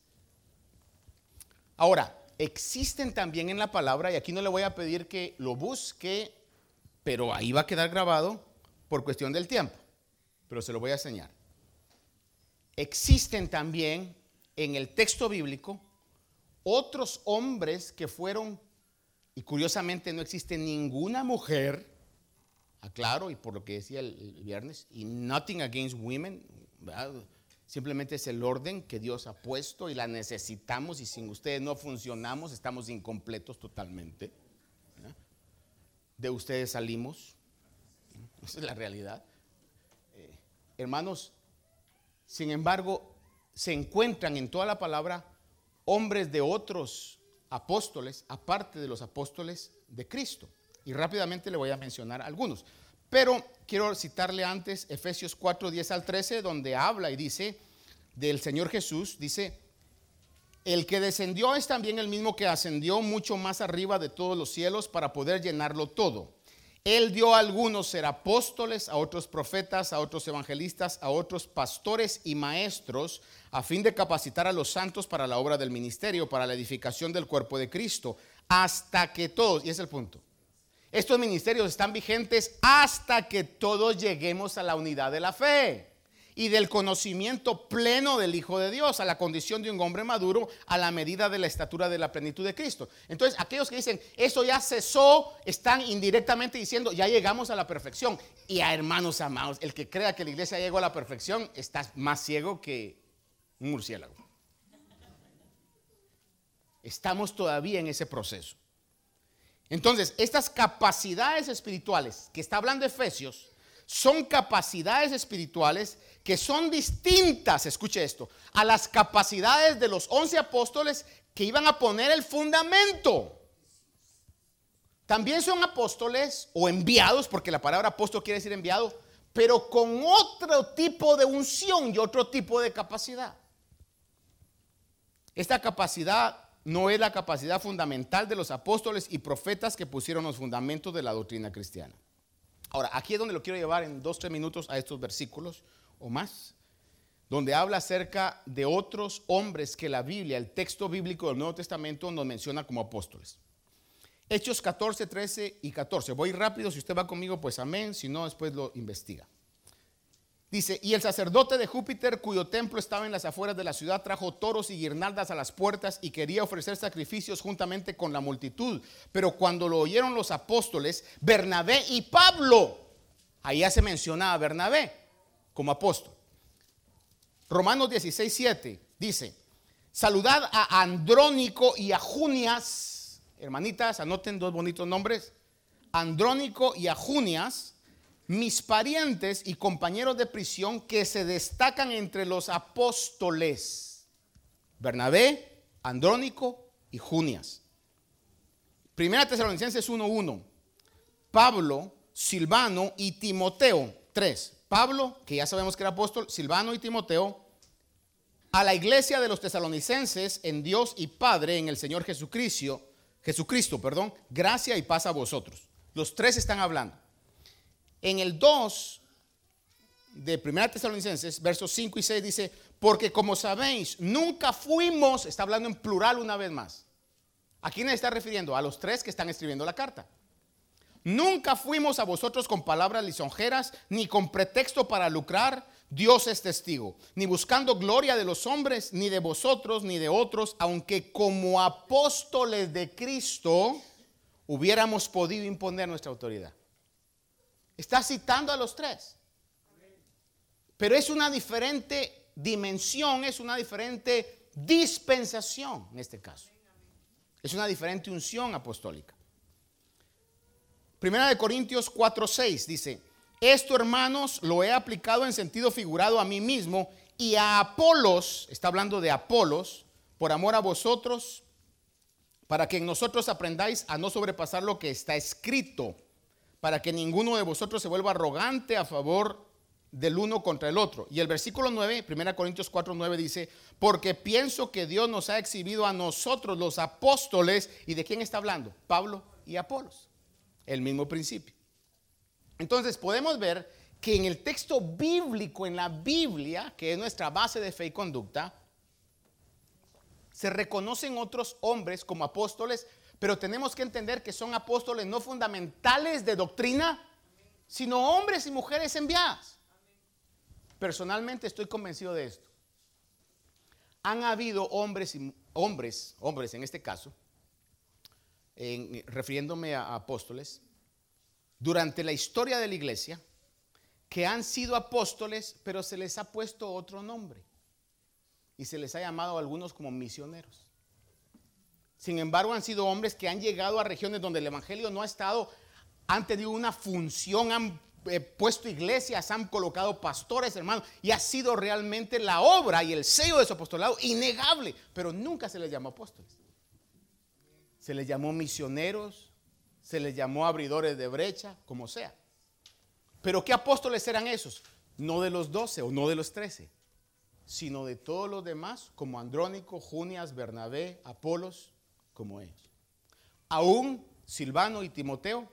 Ahora, 1.76 2.18
existen 2.38 3.14
también 3.14 3.50
en 3.50 3.58
la 3.58 3.70
palabra, 3.70 4.14
y 4.14 4.16
aquí 4.16 4.32
no 4.32 4.42
le 4.42 4.48
voy 4.48 4.62
a 4.62 4.76
pedir 4.76 5.10
que 5.10 5.36
lo 5.40 5.58
busque, 5.58 6.34
pero 7.04 7.34
ahí 7.34 7.52
va 7.52 7.62
a 7.62 7.68
quedar 7.68 7.90
grabado 7.90 8.42
por 8.88 9.04
cuestión 9.04 9.34
del 9.34 9.50
tiempo 9.50 9.85
pero 10.48 10.62
se 10.62 10.74
lo 10.74 10.80
voy 10.80 10.92
a 10.92 10.94
enseñar. 10.94 11.32
Existen 12.76 13.48
también 13.48 14.16
en 14.56 14.76
el 14.76 14.90
texto 14.90 15.30
bíblico 15.30 15.80
otros 16.64 17.22
hombres 17.26 17.92
que 17.92 18.08
fueron, 18.08 18.60
y 19.36 19.44
curiosamente 19.44 20.12
no 20.12 20.22
existe 20.22 20.58
ninguna 20.58 21.24
mujer, 21.24 21.88
aclaro, 22.82 23.30
y 23.30 23.36
por 23.36 23.54
lo 23.54 23.64
que 23.64 23.74
decía 23.74 24.00
el, 24.00 24.42
viernes, 24.44 24.88
y 24.90 25.06
nothing 25.06 25.62
against 25.62 25.96
women, 26.00 26.44
simplemente 27.68 28.16
es 28.16 28.26
el 28.26 28.44
orden 28.44 28.82
que 28.82 29.00
Dios 29.00 29.28
ha 29.28 29.40
puesto 29.40 29.92
y 29.92 29.94
la 29.94 30.08
necesitamos, 30.08 31.00
y 31.02 31.06
sin 31.06 31.30
ustedes 31.30 31.62
no 31.62 31.76
funcionamos, 31.76 32.52
estamos 32.52 32.90
incompletos 32.90 33.60
totalmente. 33.60 34.32
De 36.18 36.30
ustedes 36.30 36.72
salimos, 36.72 37.36
esa 38.42 38.60
es 38.60 38.66
la 38.66 38.74
realidad. 38.74 39.24
Hermanos, 40.78 41.32
sin 42.26 42.52
embargo, 42.52 43.16
se 43.54 43.72
encuentran 43.72 44.38
en 44.38 44.50
toda 44.50 44.66
la 44.66 44.78
palabra 44.80 45.26
hombres 45.86 46.32
de 46.32 46.42
otros 46.42 47.20
apóstoles, 47.50 48.26
aparte 48.28 48.80
de 48.80 48.88
los 48.88 49.02
apóstoles 49.02 49.72
de 49.88 50.08
Cristo. 50.08 50.50
Y 50.84 50.94
rápidamente 50.94 51.50
le 51.50 51.58
voy 51.58 51.72
a 51.72 51.78
mencionar 51.78 52.22
algunos. 52.22 52.66
Pero 53.10 53.44
quiero 53.68 53.96
citarle 53.96 54.44
antes 54.44 54.88
Efesios 54.90 55.36
4, 55.36 55.72
10 55.72 55.92
al 55.92 56.06
13, 56.06 56.42
donde 56.42 56.76
habla 56.76 57.12
y 57.12 57.16
dice 57.16 57.58
del 58.16 58.40
Señor 58.40 58.70
Jesús, 58.70 59.18
dice, 59.20 59.60
El 60.64 60.86
que 60.86 61.00
descendió 61.00 61.56
es 61.56 61.68
también 61.68 62.00
el 62.00 62.08
mismo 62.08 62.36
que 62.36 62.48
ascendió 62.48 63.02
mucho 63.02 63.38
más 63.38 63.62
arriba 63.62 64.00
de 64.00 64.10
todos 64.10 64.38
los 64.38 64.52
cielos 64.52 64.88
para 64.88 65.14
poder 65.14 65.42
llenarlo 65.42 65.88
todo. 65.88 66.35
Él 66.86 67.12
dio 67.12 67.34
a 67.34 67.40
algunos 67.40 67.88
ser 67.88 68.06
apóstoles, 68.06 68.90
a 68.90 68.98
otros 68.98 69.28
profetas, 69.28 69.92
a 69.92 70.00
otros 70.00 70.28
evangelistas, 70.28 71.00
a 71.02 71.10
otros 71.10 71.48
pastores 71.48 72.22
y 72.24 72.36
maestros, 72.36 73.24
a 73.50 73.64
fin 73.64 73.82
de 73.82 73.96
capacitar 73.96 74.46
a 74.46 74.54
los 74.54 74.70
santos 74.70 75.08
para 75.08 75.26
la 75.26 75.40
obra 75.40 75.58
del 75.58 75.72
ministerio, 75.72 76.30
para 76.30 76.46
la 76.46 76.54
edificación 76.54 77.12
del 77.12 77.26
cuerpo 77.26 77.58
de 77.58 77.72
Cristo, 77.72 78.18
hasta 78.48 79.12
que 79.12 79.30
todos, 79.30 79.66
y 79.66 79.72
es 79.72 79.80
el 79.80 79.88
punto, 79.88 80.20
estos 80.92 81.18
ministerios 81.18 81.70
están 81.70 81.92
vigentes 81.92 82.60
hasta 82.62 83.28
que 83.28 83.44
todos 83.44 83.98
lleguemos 83.98 84.60
a 84.60 84.64
la 84.64 84.76
unidad 84.76 85.12
de 85.12 85.20
la 85.20 85.34
fe 85.34 85.95
y 86.36 86.50
del 86.50 86.68
conocimiento 86.68 87.68
pleno 87.70 88.18
del 88.18 88.36
Hijo 88.36 88.60
de 88.60 88.70
Dios, 88.70 89.00
a 89.00 89.06
la 89.06 89.18
condición 89.18 89.64
de 89.64 89.72
un 89.72 89.80
hombre 89.80 90.04
maduro, 90.04 90.50
a 90.68 90.78
la 90.78 90.92
medida 90.92 91.30
de 91.30 91.40
la 91.40 91.48
estatura 91.48 91.88
de 91.88 91.98
la 91.98 92.12
plenitud 92.12 92.46
de 92.46 92.54
Cristo. 92.54 92.90
Entonces, 93.08 93.40
aquellos 93.40 93.70
que 93.70 93.78
dicen, 93.78 94.02
eso 94.18 94.44
ya 94.44 94.60
cesó, 94.60 95.34
están 95.46 95.82
indirectamente 95.82 96.58
diciendo, 96.58 96.92
ya 96.92 97.08
llegamos 97.08 97.50
a 97.50 97.56
la 97.56 97.66
perfección. 97.66 98.20
Y 98.48 98.60
a 98.60 98.74
hermanos 98.74 99.22
amados, 99.22 99.58
el 99.62 99.74
que 99.74 99.90
crea 99.90 100.14
que 100.14 100.26
la 100.26 100.32
iglesia 100.32 100.60
llegó 100.60 100.78
a 100.78 100.82
la 100.82 100.94
perfección 100.94 101.50
está 101.56 101.90
más 101.96 102.22
ciego 102.22 102.60
que 102.60 103.02
un 103.60 103.72
murciélago. 103.72 104.14
Estamos 106.84 107.36
todavía 107.36 107.80
en 107.80 107.88
ese 107.88 108.06
proceso. 108.06 108.58
Entonces, 109.70 110.14
estas 110.18 110.50
capacidades 110.50 111.48
espirituales 111.48 112.30
que 112.34 112.42
está 112.42 112.58
hablando 112.58 112.86
Efesios, 112.86 113.56
son 113.86 114.26
capacidades 114.26 115.12
espirituales 115.12 115.98
que 116.26 116.38
son 116.38 116.72
distintas, 116.72 117.68
escuche 117.68 118.04
esto, 118.04 118.28
a 118.54 118.66
las 118.66 118.88
capacidades 118.88 119.80
de 119.80 119.88
los 119.88 120.08
once 120.10 120.40
apóstoles 120.40 121.06
que 121.36 121.44
iban 121.44 121.68
a 121.68 121.78
poner 121.78 122.10
el 122.10 122.24
fundamento. 122.24 123.40
También 125.06 125.44
son 125.44 125.64
apóstoles 125.64 126.50
o 126.54 126.68
enviados, 126.68 127.28
porque 127.28 127.52
la 127.52 127.62
palabra 127.62 127.90
apóstol 127.90 128.24
quiere 128.24 128.40
decir 128.40 128.52
enviado, 128.54 128.92
pero 129.34 129.70
con 129.70 130.02
otro 130.04 130.66
tipo 130.74 131.16
de 131.16 131.26
unción 131.26 131.94
y 131.94 132.00
otro 132.00 132.28
tipo 132.28 132.60
de 132.60 132.74
capacidad. 132.74 133.36
Esta 135.36 135.62
capacidad 135.62 136.40
no 136.64 136.90
es 136.90 137.00
la 137.00 137.12
capacidad 137.12 137.62
fundamental 137.62 138.28
de 138.28 138.36
los 138.36 138.50
apóstoles 138.50 139.06
y 139.12 139.20
profetas 139.20 139.76
que 139.76 139.86
pusieron 139.86 140.24
los 140.24 140.38
fundamentos 140.38 140.92
de 140.92 141.04
la 141.04 141.14
doctrina 141.14 141.52
cristiana. 141.52 141.94
Ahora, 142.72 142.90
aquí 142.94 143.14
es 143.14 143.20
donde 143.20 143.36
lo 143.36 143.44
quiero 143.44 143.60
llevar 143.60 143.84
en 143.84 144.02
dos, 144.02 144.18
tres 144.18 144.32
minutos 144.32 144.68
a 144.72 144.80
estos 144.80 145.00
versículos 145.00 145.62
o 146.00 146.10
más, 146.10 146.56
donde 147.30 147.54
habla 147.54 147.78
acerca 147.78 148.42
de 148.46 148.66
otros 148.66 149.24
hombres 149.28 149.76
que 149.76 149.90
la 149.90 150.04
Biblia, 150.04 150.38
el 150.38 150.52
texto 150.52 150.90
bíblico 150.90 151.28
del 151.28 151.38
Nuevo 151.38 151.56
Testamento, 151.56 152.12
nos 152.12 152.26
menciona 152.26 152.66
como 152.66 152.82
apóstoles. 152.82 153.40
Hechos 154.30 154.62
14, 154.62 155.08
13 155.08 155.60
y 155.62 155.72
14. 155.72 156.12
Voy 156.14 156.32
rápido, 156.32 156.72
si 156.72 156.80
usted 156.80 156.96
va 156.96 157.08
conmigo, 157.08 157.40
pues 157.40 157.60
amén, 157.60 157.94
si 157.94 158.10
no, 158.10 158.26
después 158.26 158.54
lo 158.54 158.72
investiga. 158.76 159.28
Dice, 160.52 160.80
y 160.82 160.94
el 160.94 161.02
sacerdote 161.02 161.58
de 161.58 161.68
Júpiter, 161.68 162.22
cuyo 162.22 162.48
templo 162.48 162.80
estaba 162.80 163.06
en 163.06 163.12
las 163.12 163.26
afueras 163.26 163.58
de 163.58 163.64
la 163.64 163.74
ciudad, 163.74 164.04
trajo 164.04 164.34
toros 164.34 164.70
y 164.70 164.78
guirnaldas 164.78 165.30
a 165.30 165.36
las 165.36 165.52
puertas 165.52 166.00
y 166.02 166.12
quería 166.12 166.44
ofrecer 166.44 166.78
sacrificios 166.78 167.42
juntamente 167.42 167.98
con 167.98 168.14
la 168.14 168.22
multitud. 168.22 168.82
Pero 169.12 169.32
cuando 169.32 169.68
lo 169.68 169.80
oyeron 169.80 170.16
los 170.16 170.32
apóstoles, 170.32 171.04
Bernabé 171.20 171.84
y 171.90 172.04
Pablo, 172.04 172.78
ahí 173.44 173.60
ya 173.60 173.72
se 173.72 173.82
menciona 173.82 174.34
a 174.34 174.38
Bernabé 174.38 175.05
como 175.56 175.72
apóstol. 175.72 176.14
Romanos 177.50 177.90
16, 177.90 178.32
7 178.32 178.80
dice, 179.00 179.34
saludad 179.92 180.44
a 180.52 180.82
Andrónico 180.82 181.74
y 181.78 181.94
a 181.94 181.98
Junias, 181.98 183.22
hermanitas, 183.40 184.00
anoten 184.00 184.38
dos 184.38 184.52
bonitos 184.52 184.86
nombres, 184.86 185.32
Andrónico 185.94 186.76
y 186.76 186.88
a 186.88 186.96
Junias 186.96 187.76
mis 188.28 188.62
parientes 188.62 189.44
y 189.46 189.56
compañeros 189.56 190.18
de 190.18 190.26
prisión 190.26 190.82
que 190.82 191.06
se 191.06 191.24
destacan 191.24 191.92
entre 191.92 192.26
los 192.26 192.50
apóstoles, 192.50 194.08
Bernabé, 194.80 195.64
Andrónico 195.84 196.68
y 196.92 196.98
Junias. 196.98 197.62
Primera 198.94 199.26
Tesalonicenses 199.26 199.90
1.1, 199.90 200.44
Pablo, 201.32 201.94
Silvano 202.12 202.92
y 202.98 203.14
Timoteo, 203.14 203.94
3. 204.12 204.65
Pablo, 204.68 205.22
que 205.26 205.36
ya 205.36 205.46
sabemos 205.46 205.76
que 205.76 205.84
era 205.84 205.92
apóstol, 205.92 206.30
Silvano 206.30 206.74
y 206.74 206.80
Timoteo, 206.80 207.46
a 208.52 208.64
la 208.64 208.74
iglesia 208.74 209.20
de 209.20 209.28
los 209.28 209.42
tesalonicenses 209.42 210.40
en 210.44 210.64
Dios 210.64 210.94
y 210.98 211.08
Padre, 211.08 211.58
en 211.58 211.68
el 211.68 211.78
Señor 211.78 212.04
Jesucristo, 212.04 212.82
Jesucristo, 213.22 213.82
perdón, 213.82 214.14
gracia 214.30 214.78
y 214.78 214.82
paz 214.82 215.06
a 215.06 215.12
vosotros. 215.12 215.68
Los 215.94 216.16
tres 216.16 216.38
están 216.38 216.60
hablando. 216.60 216.96
En 218.02 218.20
el 218.20 218.38
2 218.38 219.02
de 220.16 220.42
1 220.44 220.70
Tesalonicenses, 220.72 221.42
versos 221.42 221.72
5 221.72 222.00
y 222.00 222.04
6 222.04 222.24
dice, 222.24 222.52
porque 222.80 223.12
como 223.12 223.36
sabéis, 223.36 224.00
nunca 224.00 224.54
fuimos, 224.54 225.26
está 225.26 225.44
hablando 225.44 225.68
en 225.68 225.76
plural 225.76 226.20
una 226.20 226.38
vez 226.38 226.52
más. 226.52 226.86
¿A 227.62 227.72
quién 227.72 227.90
está 227.90 228.10
refiriendo? 228.10 228.56
A 228.56 228.62
los 228.62 228.80
tres 228.80 229.04
que 229.04 229.10
están 229.10 229.28
escribiendo 229.28 229.66
la 229.66 229.74
carta. 229.74 230.08
Nunca 231.06 231.56
fuimos 231.56 232.00
a 232.00 232.04
vosotros 232.04 232.48
con 232.48 232.66
palabras 232.66 233.06
lisonjeras, 233.06 233.72
ni 233.90 234.08
con 234.08 234.32
pretexto 234.32 234.88
para 234.88 235.08
lucrar, 235.08 235.64
Dios 235.88 236.26
es 236.26 236.42
testigo, 236.42 236.98
ni 237.14 237.28
buscando 237.28 237.78
gloria 237.78 238.16
de 238.16 238.26
los 238.26 238.48
hombres, 238.48 238.92
ni 238.92 239.10
de 239.10 239.20
vosotros, 239.20 239.84
ni 239.84 240.00
de 240.00 240.10
otros, 240.10 240.56
aunque 240.58 241.12
como 241.12 241.62
apóstoles 241.62 242.74
de 242.74 242.90
Cristo 242.96 243.80
hubiéramos 244.48 245.08
podido 245.08 245.46
imponer 245.46 245.88
nuestra 245.88 246.10
autoridad. 246.10 246.52
Está 247.78 248.02
citando 248.02 248.52
a 248.52 248.58
los 248.58 248.76
tres. 248.76 249.16
Pero 250.76 250.96
es 250.96 251.12
una 251.12 251.30
diferente 251.30 252.32
dimensión, 252.34 253.24
es 253.24 253.40
una 253.40 253.56
diferente 253.56 254.50
dispensación 254.56 255.88
en 255.92 256.00
este 256.00 256.20
caso. 256.20 256.50
Es 257.44 257.54
una 257.54 257.68
diferente 257.68 258.10
unción 258.10 258.56
apostólica. 258.56 259.15
Primera 261.00 261.28
de 261.28 261.38
Corintios 261.38 261.94
4:6 261.94 262.66
dice, 262.66 263.02
esto 263.42 263.76
hermanos 263.76 264.40
lo 264.42 264.64
he 264.64 264.72
aplicado 264.72 265.26
en 265.26 265.34
sentido 265.34 265.72
figurado 265.72 266.20
a 266.20 266.26
mí 266.26 266.42
mismo 266.42 266.90
y 267.18 267.36
a 267.36 267.60
Apolos, 267.60 268.48
está 268.50 268.70
hablando 268.70 269.02
de 269.02 269.12
Apolos, 269.12 269.86
por 270.18 270.32
amor 270.32 270.56
a 270.56 270.60
vosotros, 270.60 271.44
para 272.48 272.68
que 272.68 272.78
en 272.78 272.86
nosotros 272.86 273.28
aprendáis 273.30 273.86
a 273.88 273.98
no 273.98 274.10
sobrepasar 274.10 274.64
lo 274.64 274.80
que 274.80 274.90
está 274.90 275.16
escrito 275.16 275.96
para 276.66 276.82
que 276.82 276.92
ninguno 276.92 277.36
de 277.36 277.44
vosotros 277.44 277.80
se 277.80 277.88
vuelva 277.88 278.10
arrogante 278.10 278.76
a 278.76 278.86
favor 278.86 279.46
del 279.92 280.18
uno 280.18 280.42
contra 280.42 280.68
el 280.68 280.80
otro. 280.80 281.06
Y 281.12 281.20
el 281.20 281.28
versículo 281.28 281.70
9, 281.70 282.06
1 282.10 282.36
Corintios 282.36 282.72
4, 282.72 282.96
9 282.96 283.18
dice, 283.18 283.50
porque 283.78 284.16
pienso 284.16 284.72
que 284.72 284.88
Dios 284.88 285.08
nos 285.08 285.30
ha 285.30 285.38
exhibido 285.38 285.86
a 285.86 285.94
nosotros 285.94 286.58
los 286.58 286.80
apóstoles, 286.80 287.70
¿y 287.86 287.94
de 287.94 288.04
quién 288.04 288.20
está 288.22 288.38
hablando? 288.38 288.74
Pablo 288.88 289.22
y 289.46 289.58
Apolos, 289.58 290.10
el 290.66 290.82
mismo 290.82 291.08
principio. 291.08 291.56
Entonces 292.58 292.98
podemos 292.98 293.38
ver 293.38 293.70
que 294.00 294.16
en 294.16 294.26
el 294.26 294.44
texto 294.44 294.82
bíblico, 294.82 295.66
en 295.66 295.76
la 295.76 295.90
Biblia, 295.90 296.74
que 296.78 296.94
es 296.94 296.98
nuestra 296.98 297.30
base 297.30 297.60
de 297.60 297.72
fe 297.72 297.88
y 297.88 297.92
conducta, 297.92 298.54
se 300.32 300.50
reconocen 300.50 301.18
otros 301.18 301.58
hombres 301.62 302.04
como 302.04 302.24
apóstoles, 302.24 302.88
pero 303.20 303.38
tenemos 303.38 303.74
que 303.74 303.84
entender 303.84 304.22
que 304.22 304.34
son 304.34 304.54
apóstoles 304.54 305.06
no 305.06 305.22
fundamentales 305.22 306.26
de 306.26 306.36
doctrina, 306.36 307.02
sino 307.68 308.18
hombres 308.18 308.46
y 308.46 308.52
mujeres 308.52 308.96
enviadas. 308.96 309.58
Personalmente 310.78 311.48
estoy 311.48 311.68
convencido 311.68 312.14
de 312.14 312.26
esto. 312.26 312.48
Han 314.04 314.24
habido 314.24 314.66
hombres 314.66 315.16
y 315.16 315.34
hombres, 315.54 316.16
hombres 316.20 316.54
en 316.54 316.64
este 316.64 316.82
caso, 316.82 317.14
refiriéndome 318.56 319.76
a 319.76 319.96
apóstoles, 319.96 320.62
durante 321.60 322.04
la 322.04 322.12
historia 322.12 322.60
de 322.60 322.68
la 322.68 322.76
iglesia, 322.76 323.20
que 324.10 324.26
han 324.26 324.44
sido 324.44 324.76
apóstoles, 324.76 325.56
pero 325.64 325.84
se 325.84 325.98
les 325.98 326.18
ha 326.18 326.32
puesto 326.32 326.72
otro 326.72 327.02
nombre. 327.02 327.44
Y 328.58 328.66
se 328.66 328.78
les 328.78 328.96
ha 328.96 329.02
llamado 329.02 329.36
a 329.36 329.40
algunos 329.40 329.74
como 329.74 329.92
misioneros. 329.92 330.68
Sin 331.98 332.20
embargo, 332.20 332.54
han 332.54 332.62
sido 332.62 332.86
hombres 332.86 333.16
que 333.16 333.28
han 333.28 333.42
llegado 333.42 333.80
a 333.80 333.84
regiones 333.84 334.22
donde 334.22 334.40
el 334.40 334.48
Evangelio 334.48 334.90
no 334.90 335.02
ha 335.02 335.06
estado, 335.06 335.50
han 336.08 336.28
tenido 336.28 336.52
una 336.52 336.72
función, 336.72 337.52
han 337.52 337.80
eh, 338.06 338.20
puesto 338.20 338.70
iglesias, 338.70 339.32
han 339.32 339.48
colocado 339.48 340.00
pastores, 340.00 340.56
hermanos, 340.56 340.84
y 341.02 341.12
ha 341.12 341.20
sido 341.20 341.56
realmente 341.56 342.20
la 342.20 342.42
obra 342.42 342.84
y 342.84 342.94
el 342.94 343.04
sello 343.04 343.40
de 343.40 343.46
su 343.46 343.54
apostolado 343.54 343.98
innegable, 344.02 344.76
pero 344.94 345.12
nunca 345.12 345.50
se 345.50 345.60
les 345.60 345.72
llamó 345.72 345.90
apóstoles. 345.90 346.38
Se 347.86 347.94
les 347.94 348.08
llamó 348.08 348.34
misioneros, 348.34 349.30
se 349.84 350.00
les 350.00 350.16
llamó 350.16 350.48
abridores 350.48 350.98
de 350.98 351.08
brecha, 351.08 351.56
como 351.68 351.88
sea. 351.88 352.16
Pero 353.22 353.46
¿qué 353.46 353.54
apóstoles 353.54 354.08
eran 354.08 354.26
esos? 354.26 354.64
No 354.98 355.22
de 355.22 355.30
los 355.30 355.52
doce 355.52 355.84
o 355.84 355.92
no 355.92 356.10
de 356.10 356.16
los 356.16 356.34
trece. 356.34 356.72
sino 357.46 357.86
de 357.86 357.96
todos 357.96 358.28
los 358.28 358.44
demás, 358.44 358.92
como 358.96 359.20
Andrónico, 359.20 359.80
Junias, 359.80 360.34
Bernabé, 360.34 361.00
Apolos, 361.04 361.76
como 362.16 362.42
ellos. 362.42 362.72
Aún 363.50 364.04
Silvano 364.26 364.82
y 364.82 364.90
Timoteo 364.90 365.48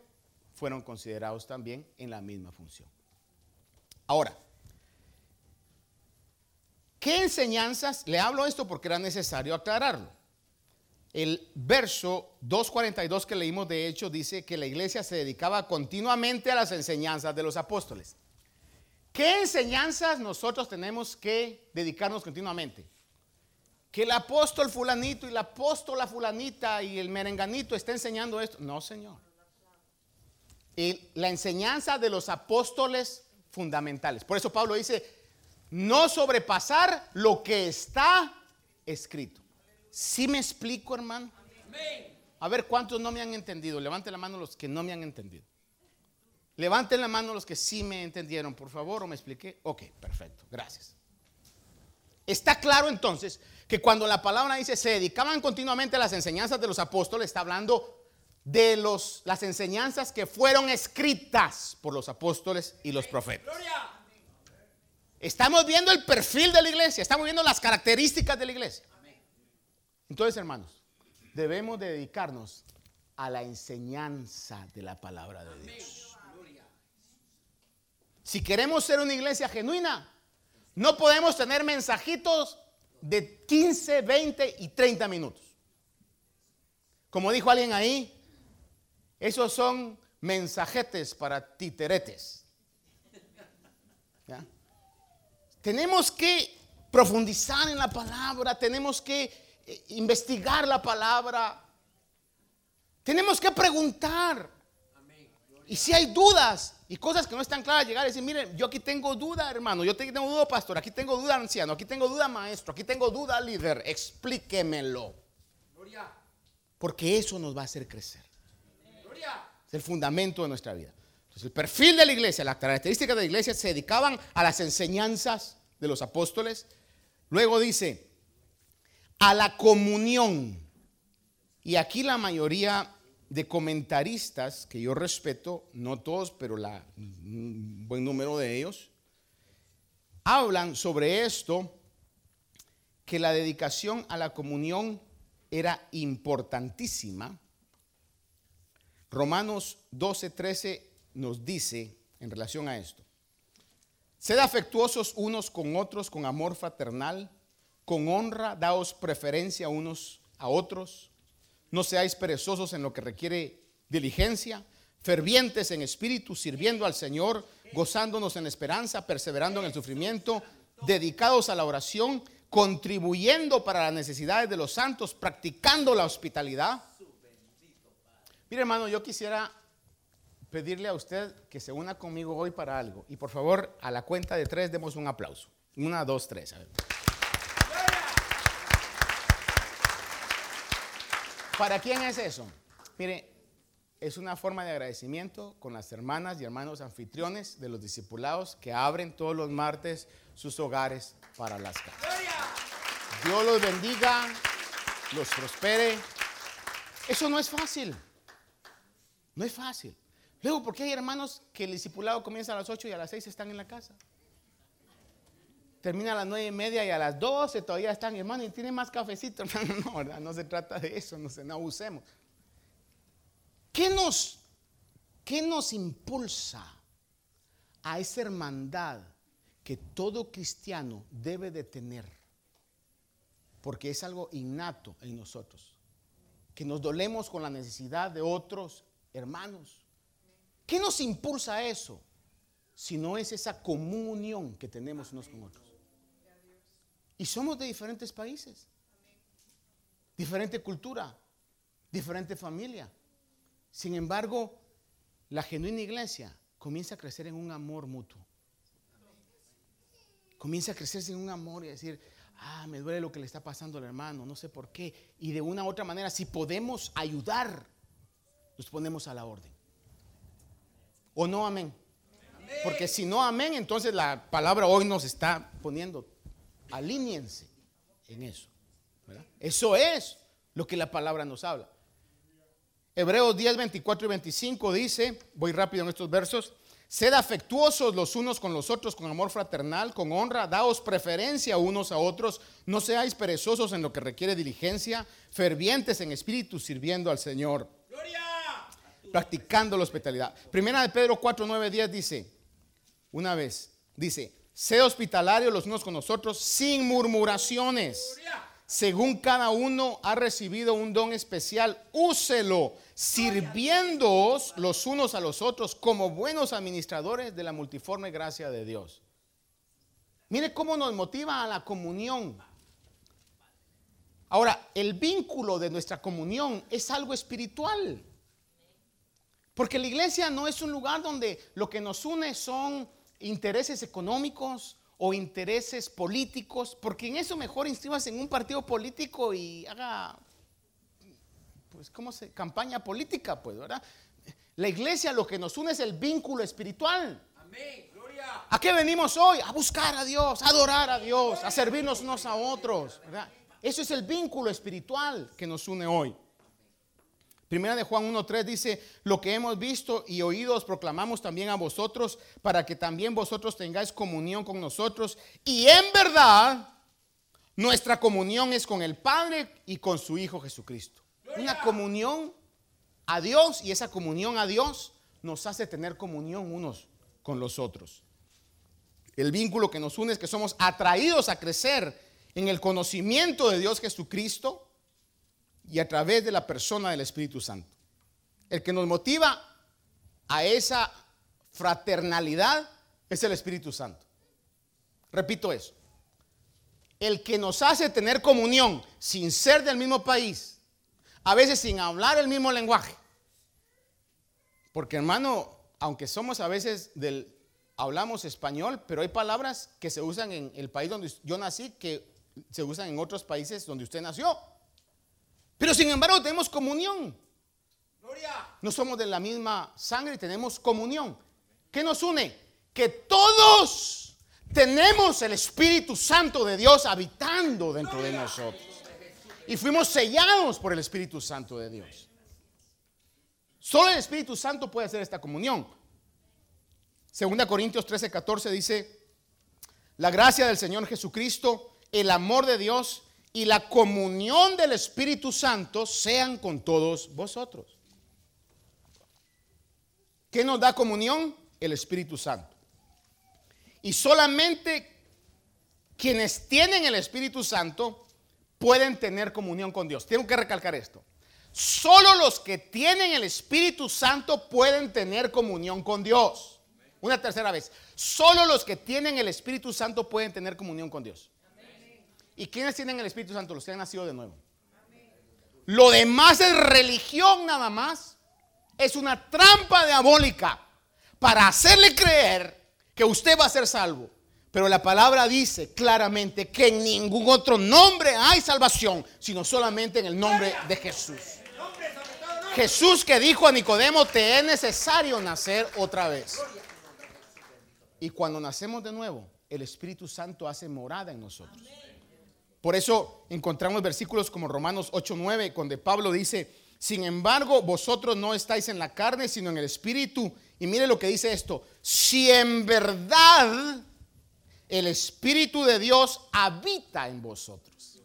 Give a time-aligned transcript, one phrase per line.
[0.55, 2.89] fueron considerados también en la misma función.
[4.07, 4.35] Ahora,
[6.99, 8.09] ¿qué enseñanzas?
[8.09, 10.22] Le hablo esto porque era necesario aclararlo.
[11.13, 16.55] El verso 2.42 que leímos de hecho dice que la iglesia se dedicaba continuamente a
[16.55, 18.17] las enseñanzas de los apóstoles.
[19.13, 22.89] ¿Qué enseñanzas nosotros tenemos que dedicarnos continuamente?
[23.91, 28.57] Que el apóstol fulanito y la apóstola fulanita y el merenganito está enseñando esto.
[28.61, 29.19] No, Señor.
[31.15, 34.25] la enseñanza de los apóstoles fundamentales.
[34.25, 35.05] Por eso Pablo dice,
[35.73, 38.33] no sobrepasar lo que está
[38.87, 39.42] escrito.
[39.93, 41.31] ¿Sí me explico, hermano?
[42.41, 43.79] A ver, ¿cuántos no me han entendido?
[43.79, 45.45] Levanten la mano los que no me han entendido.
[46.57, 49.61] Levanten la mano los que sí me entendieron, por favor, o me expliqué.
[49.65, 50.97] Ok, perfecto, gracias.
[52.27, 53.39] Está claro entonces
[53.69, 57.41] que cuando la palabra dice se dedicaban continuamente a las enseñanzas de los apóstoles, está
[57.41, 58.09] hablando
[58.45, 63.55] de los, las enseñanzas que fueron escritas por los apóstoles y los profetas.
[65.21, 68.85] Estamos viendo el perfil de la iglesia, estamos viendo las características de la iglesia.
[70.13, 70.85] Entonces, hermanos,
[71.33, 72.67] debemos dedicarnos
[73.17, 76.19] a la enseñanza de la palabra de Dios.
[78.23, 80.07] Si queremos ser una iglesia genuina,
[80.75, 82.59] no podemos tener mensajitos
[83.01, 85.57] de 15, 20 y 30 minutos.
[87.09, 88.15] Como dijo alguien ahí,
[89.19, 92.45] esos son mensajetes para titeretes.
[95.63, 96.55] Tenemos que
[96.91, 99.52] profundizar en la palabra, tenemos que
[99.89, 101.63] investigar la palabra,
[103.03, 104.49] tenemos que preguntar.
[105.67, 108.67] Y si hay dudas y cosas que no están claras, llegar y decir, miren, yo
[108.67, 112.29] aquí tengo duda, hermano, yo tengo duda, pastor, aquí tengo duda, anciano, aquí tengo duda,
[112.29, 115.15] maestro, aquí tengo duda, líder, explíquemelo.
[116.79, 118.23] Porque eso nos va a hacer crecer.
[119.67, 120.93] Es el fundamento de nuestra vida.
[121.23, 124.61] Entonces, el perfil de la iglesia, las características de la iglesia se dedicaban a las
[124.61, 126.67] enseñanzas de los apóstoles.
[127.31, 128.12] Luego dice,
[129.23, 130.59] a la comunión.
[131.63, 132.93] Y aquí la mayoría
[133.29, 138.91] de comentaristas que yo respeto, no todos, pero un buen número de ellos,
[140.25, 141.73] hablan sobre esto,
[143.05, 145.01] que la dedicación a la comunión
[145.53, 147.39] era importantísima.
[149.09, 153.05] Romanos 12, 13 nos dice en relación a esto,
[154.19, 157.31] sed afectuosos unos con otros con amor fraternal,
[157.85, 161.13] con honra, daos preferencia unos a otros
[161.73, 163.59] no seáis perezosos en lo que requiere
[163.89, 164.63] diligencia,
[165.01, 170.43] fervientes en espíritu, sirviendo al Señor, gozándonos en esperanza, perseverando en el sufrimiento,
[170.87, 176.85] dedicados a la oración, contribuyendo para las necesidades de los santos, practicando la hospitalidad.
[178.51, 179.51] Mire hermano, yo quisiera
[180.51, 183.07] pedirle a usted que se una conmigo hoy para algo.
[183.09, 185.49] Y por favor, a la cuenta de tres demos un aplauso.
[185.77, 186.53] Una, dos, tres.
[186.53, 186.69] A ver.
[191.59, 192.47] ¿Para quién es eso?
[192.99, 193.31] Mire,
[194.01, 198.73] es una forma de agradecimiento con las hermanas y hermanos anfitriones de los discipulados que
[198.73, 202.23] abren todos los martes sus hogares para las casas.
[203.25, 204.27] Dios los bendiga,
[205.15, 205.97] los prospere.
[207.07, 207.95] Eso no es fácil.
[209.35, 209.97] No es fácil.
[210.43, 213.11] Luego, ¿por qué hay hermanos que el discipulado comienza a las 8 y a las
[213.11, 213.95] 6 están en la casa?
[215.83, 218.71] Termina a las nueve y media y a las 12 todavía están, hermano, y tiene
[218.71, 219.75] más cafecito, hermano.
[219.85, 220.21] No, ¿verdad?
[220.21, 222.05] no se trata de eso, no, se, no abusemos.
[223.73, 224.39] ¿Qué nos,
[225.25, 226.65] ¿Qué nos impulsa
[227.83, 229.01] a esa hermandad
[229.65, 232.05] que todo cristiano debe de tener?
[233.61, 235.75] Porque es algo innato en nosotros.
[236.55, 239.85] Que nos dolemos con la necesidad de otros hermanos.
[240.65, 242.01] ¿Qué nos impulsa a eso?
[242.75, 245.72] Si no es esa comunión que tenemos unos con otros.
[247.19, 248.67] Y somos de diferentes países,
[250.17, 251.17] diferente cultura,
[251.91, 252.91] diferente familia.
[253.71, 254.59] Sin embargo,
[255.31, 258.25] la genuina iglesia comienza a crecer en un amor mutuo.
[260.39, 262.01] Comienza a crecerse en un amor y a decir,
[262.39, 265.15] ah, me duele lo que le está pasando al hermano, no sé por qué.
[265.21, 267.67] Y de una u otra manera, si podemos ayudar,
[268.59, 269.53] nos ponemos a la orden.
[271.15, 271.73] ¿O no, amén?
[272.65, 276.07] Porque si no, amén, entonces la palabra hoy nos está poniendo
[276.73, 277.49] alíñense
[278.09, 278.49] en eso.
[279.39, 280.19] Eso es
[280.55, 281.71] lo que la palabra nos habla.
[282.95, 286.53] Hebreos 10, 24 y 25 dice, voy rápido en estos versos,
[286.93, 291.91] Sed afectuosos los unos con los otros con amor fraternal, con honra, daos preferencia unos
[291.91, 297.17] a otros, no seáis perezosos en lo que requiere diligencia, fervientes en espíritu, sirviendo al
[297.19, 297.67] Señor.
[299.11, 300.35] Practicando la hospitalidad.
[300.51, 302.31] Primera de Pedro 4, 9, 10 dice,
[303.11, 308.19] una vez, dice, sed hospitalarios los unos con nosotros sin murmuraciones
[308.73, 315.75] según cada uno ha recibido un don especial, úselo, sirviéndoos los unos a los otros
[315.75, 319.03] como buenos administradores de la multiforme gracia de Dios.
[320.31, 322.43] Mire cómo nos motiva a la comunión.
[324.31, 328.03] Ahora, el vínculo de nuestra comunión es algo espiritual.
[329.53, 332.89] Porque la iglesia no es un lugar donde lo que nos une son
[333.23, 339.67] intereses económicos, o intereses políticos, porque en eso mejor inscribas en un partido político y
[339.67, 340.17] haga,
[341.71, 342.31] pues, ¿cómo se?
[342.31, 343.83] Campaña política, pues, ¿verdad?
[344.55, 347.21] La iglesia lo que nos une es el vínculo espiritual.
[347.35, 347.91] Amén.
[347.93, 348.45] Gloria.
[348.49, 349.41] ¿A qué venimos hoy?
[349.45, 353.29] A buscar a Dios, a adorar a Dios, a servirnos unos a otros, ¿verdad?
[353.61, 356.15] Eso es el vínculo espiritual que nos une hoy.
[357.53, 361.55] Primera de Juan 1.3 dice, lo que hemos visto y oído os proclamamos también a
[361.55, 365.19] vosotros para que también vosotros tengáis comunión con nosotros.
[365.45, 366.67] Y en verdad,
[367.55, 371.03] nuestra comunión es con el Padre y con su Hijo Jesucristo.
[371.37, 372.33] Una comunión
[373.05, 376.89] a Dios y esa comunión a Dios nos hace tener comunión unos
[377.23, 378.03] con los otros.
[379.15, 382.01] El vínculo que nos une es que somos atraídos a crecer
[382.35, 384.72] en el conocimiento de Dios Jesucristo
[385.69, 387.69] y a través de la persona del Espíritu Santo.
[388.51, 389.43] El que nos motiva
[390.29, 390.93] a esa
[391.53, 392.69] fraternalidad
[393.09, 394.05] es el Espíritu Santo.
[395.11, 395.75] Repito eso.
[396.99, 400.59] El que nos hace tener comunión sin ser del mismo país,
[401.25, 402.95] a veces sin hablar el mismo lenguaje.
[404.73, 407.37] Porque hermano, aunque somos a veces del,
[407.77, 412.11] hablamos español, pero hay palabras que se usan en el país donde yo nací que
[412.51, 414.39] se usan en otros países donde usted nació.
[415.63, 417.17] Pero sin embargo tenemos comunión.
[418.63, 421.17] No somos de la misma sangre, tenemos comunión.
[421.71, 422.37] ¿Qué nos une?
[422.75, 424.17] Que todos
[424.53, 428.61] tenemos el Espíritu Santo de Dios habitando dentro de nosotros.
[429.47, 432.09] Y fuimos sellados por el Espíritu Santo de Dios.
[433.61, 435.65] Solo el Espíritu Santo puede hacer esta comunión.
[437.09, 439.07] Segunda Corintios 13, 14 dice,
[439.99, 445.87] la gracia del Señor Jesucristo, el amor de Dios y la comunión del Espíritu Santo
[445.87, 447.79] sean con todos vosotros.
[450.31, 451.35] ¿Qué nos da comunión?
[451.61, 452.55] El Espíritu Santo.
[453.83, 454.91] Y solamente
[455.97, 458.07] quienes tienen el Espíritu Santo
[458.59, 460.07] pueden tener comunión con Dios.
[460.07, 461.03] Tengo que recalcar esto.
[461.53, 466.61] Solo los que tienen el Espíritu Santo pueden tener comunión con Dios.
[467.01, 467.73] Una tercera vez.
[467.95, 471.32] Solo los que tienen el Espíritu Santo pueden tener comunión con Dios.
[472.37, 473.55] ¿Y quiénes tienen el Espíritu Santo?
[473.55, 474.35] Los que han nacido de nuevo.
[475.67, 478.17] Lo demás es religión nada más.
[478.77, 480.59] Es una trampa diabólica
[481.19, 482.61] para hacerle creer
[482.95, 484.11] que usted va a ser salvo.
[484.51, 490.07] Pero la palabra dice claramente que en ningún otro nombre hay salvación, sino solamente en
[490.07, 491.21] el nombre de Jesús.
[492.55, 496.39] Jesús que dijo a Nicodemo, te es necesario nacer otra vez.
[497.99, 501.63] Y cuando nacemos de nuevo, el Espíritu Santo hace morada en nosotros.
[502.63, 506.49] Por eso encontramos versículos como Romanos 8:9, donde Pablo dice,
[506.79, 510.33] sin embargo, vosotros no estáis en la carne, sino en el Espíritu.
[510.59, 513.81] Y mire lo que dice esto, si en verdad
[514.69, 517.99] el Espíritu de Dios habita en vosotros.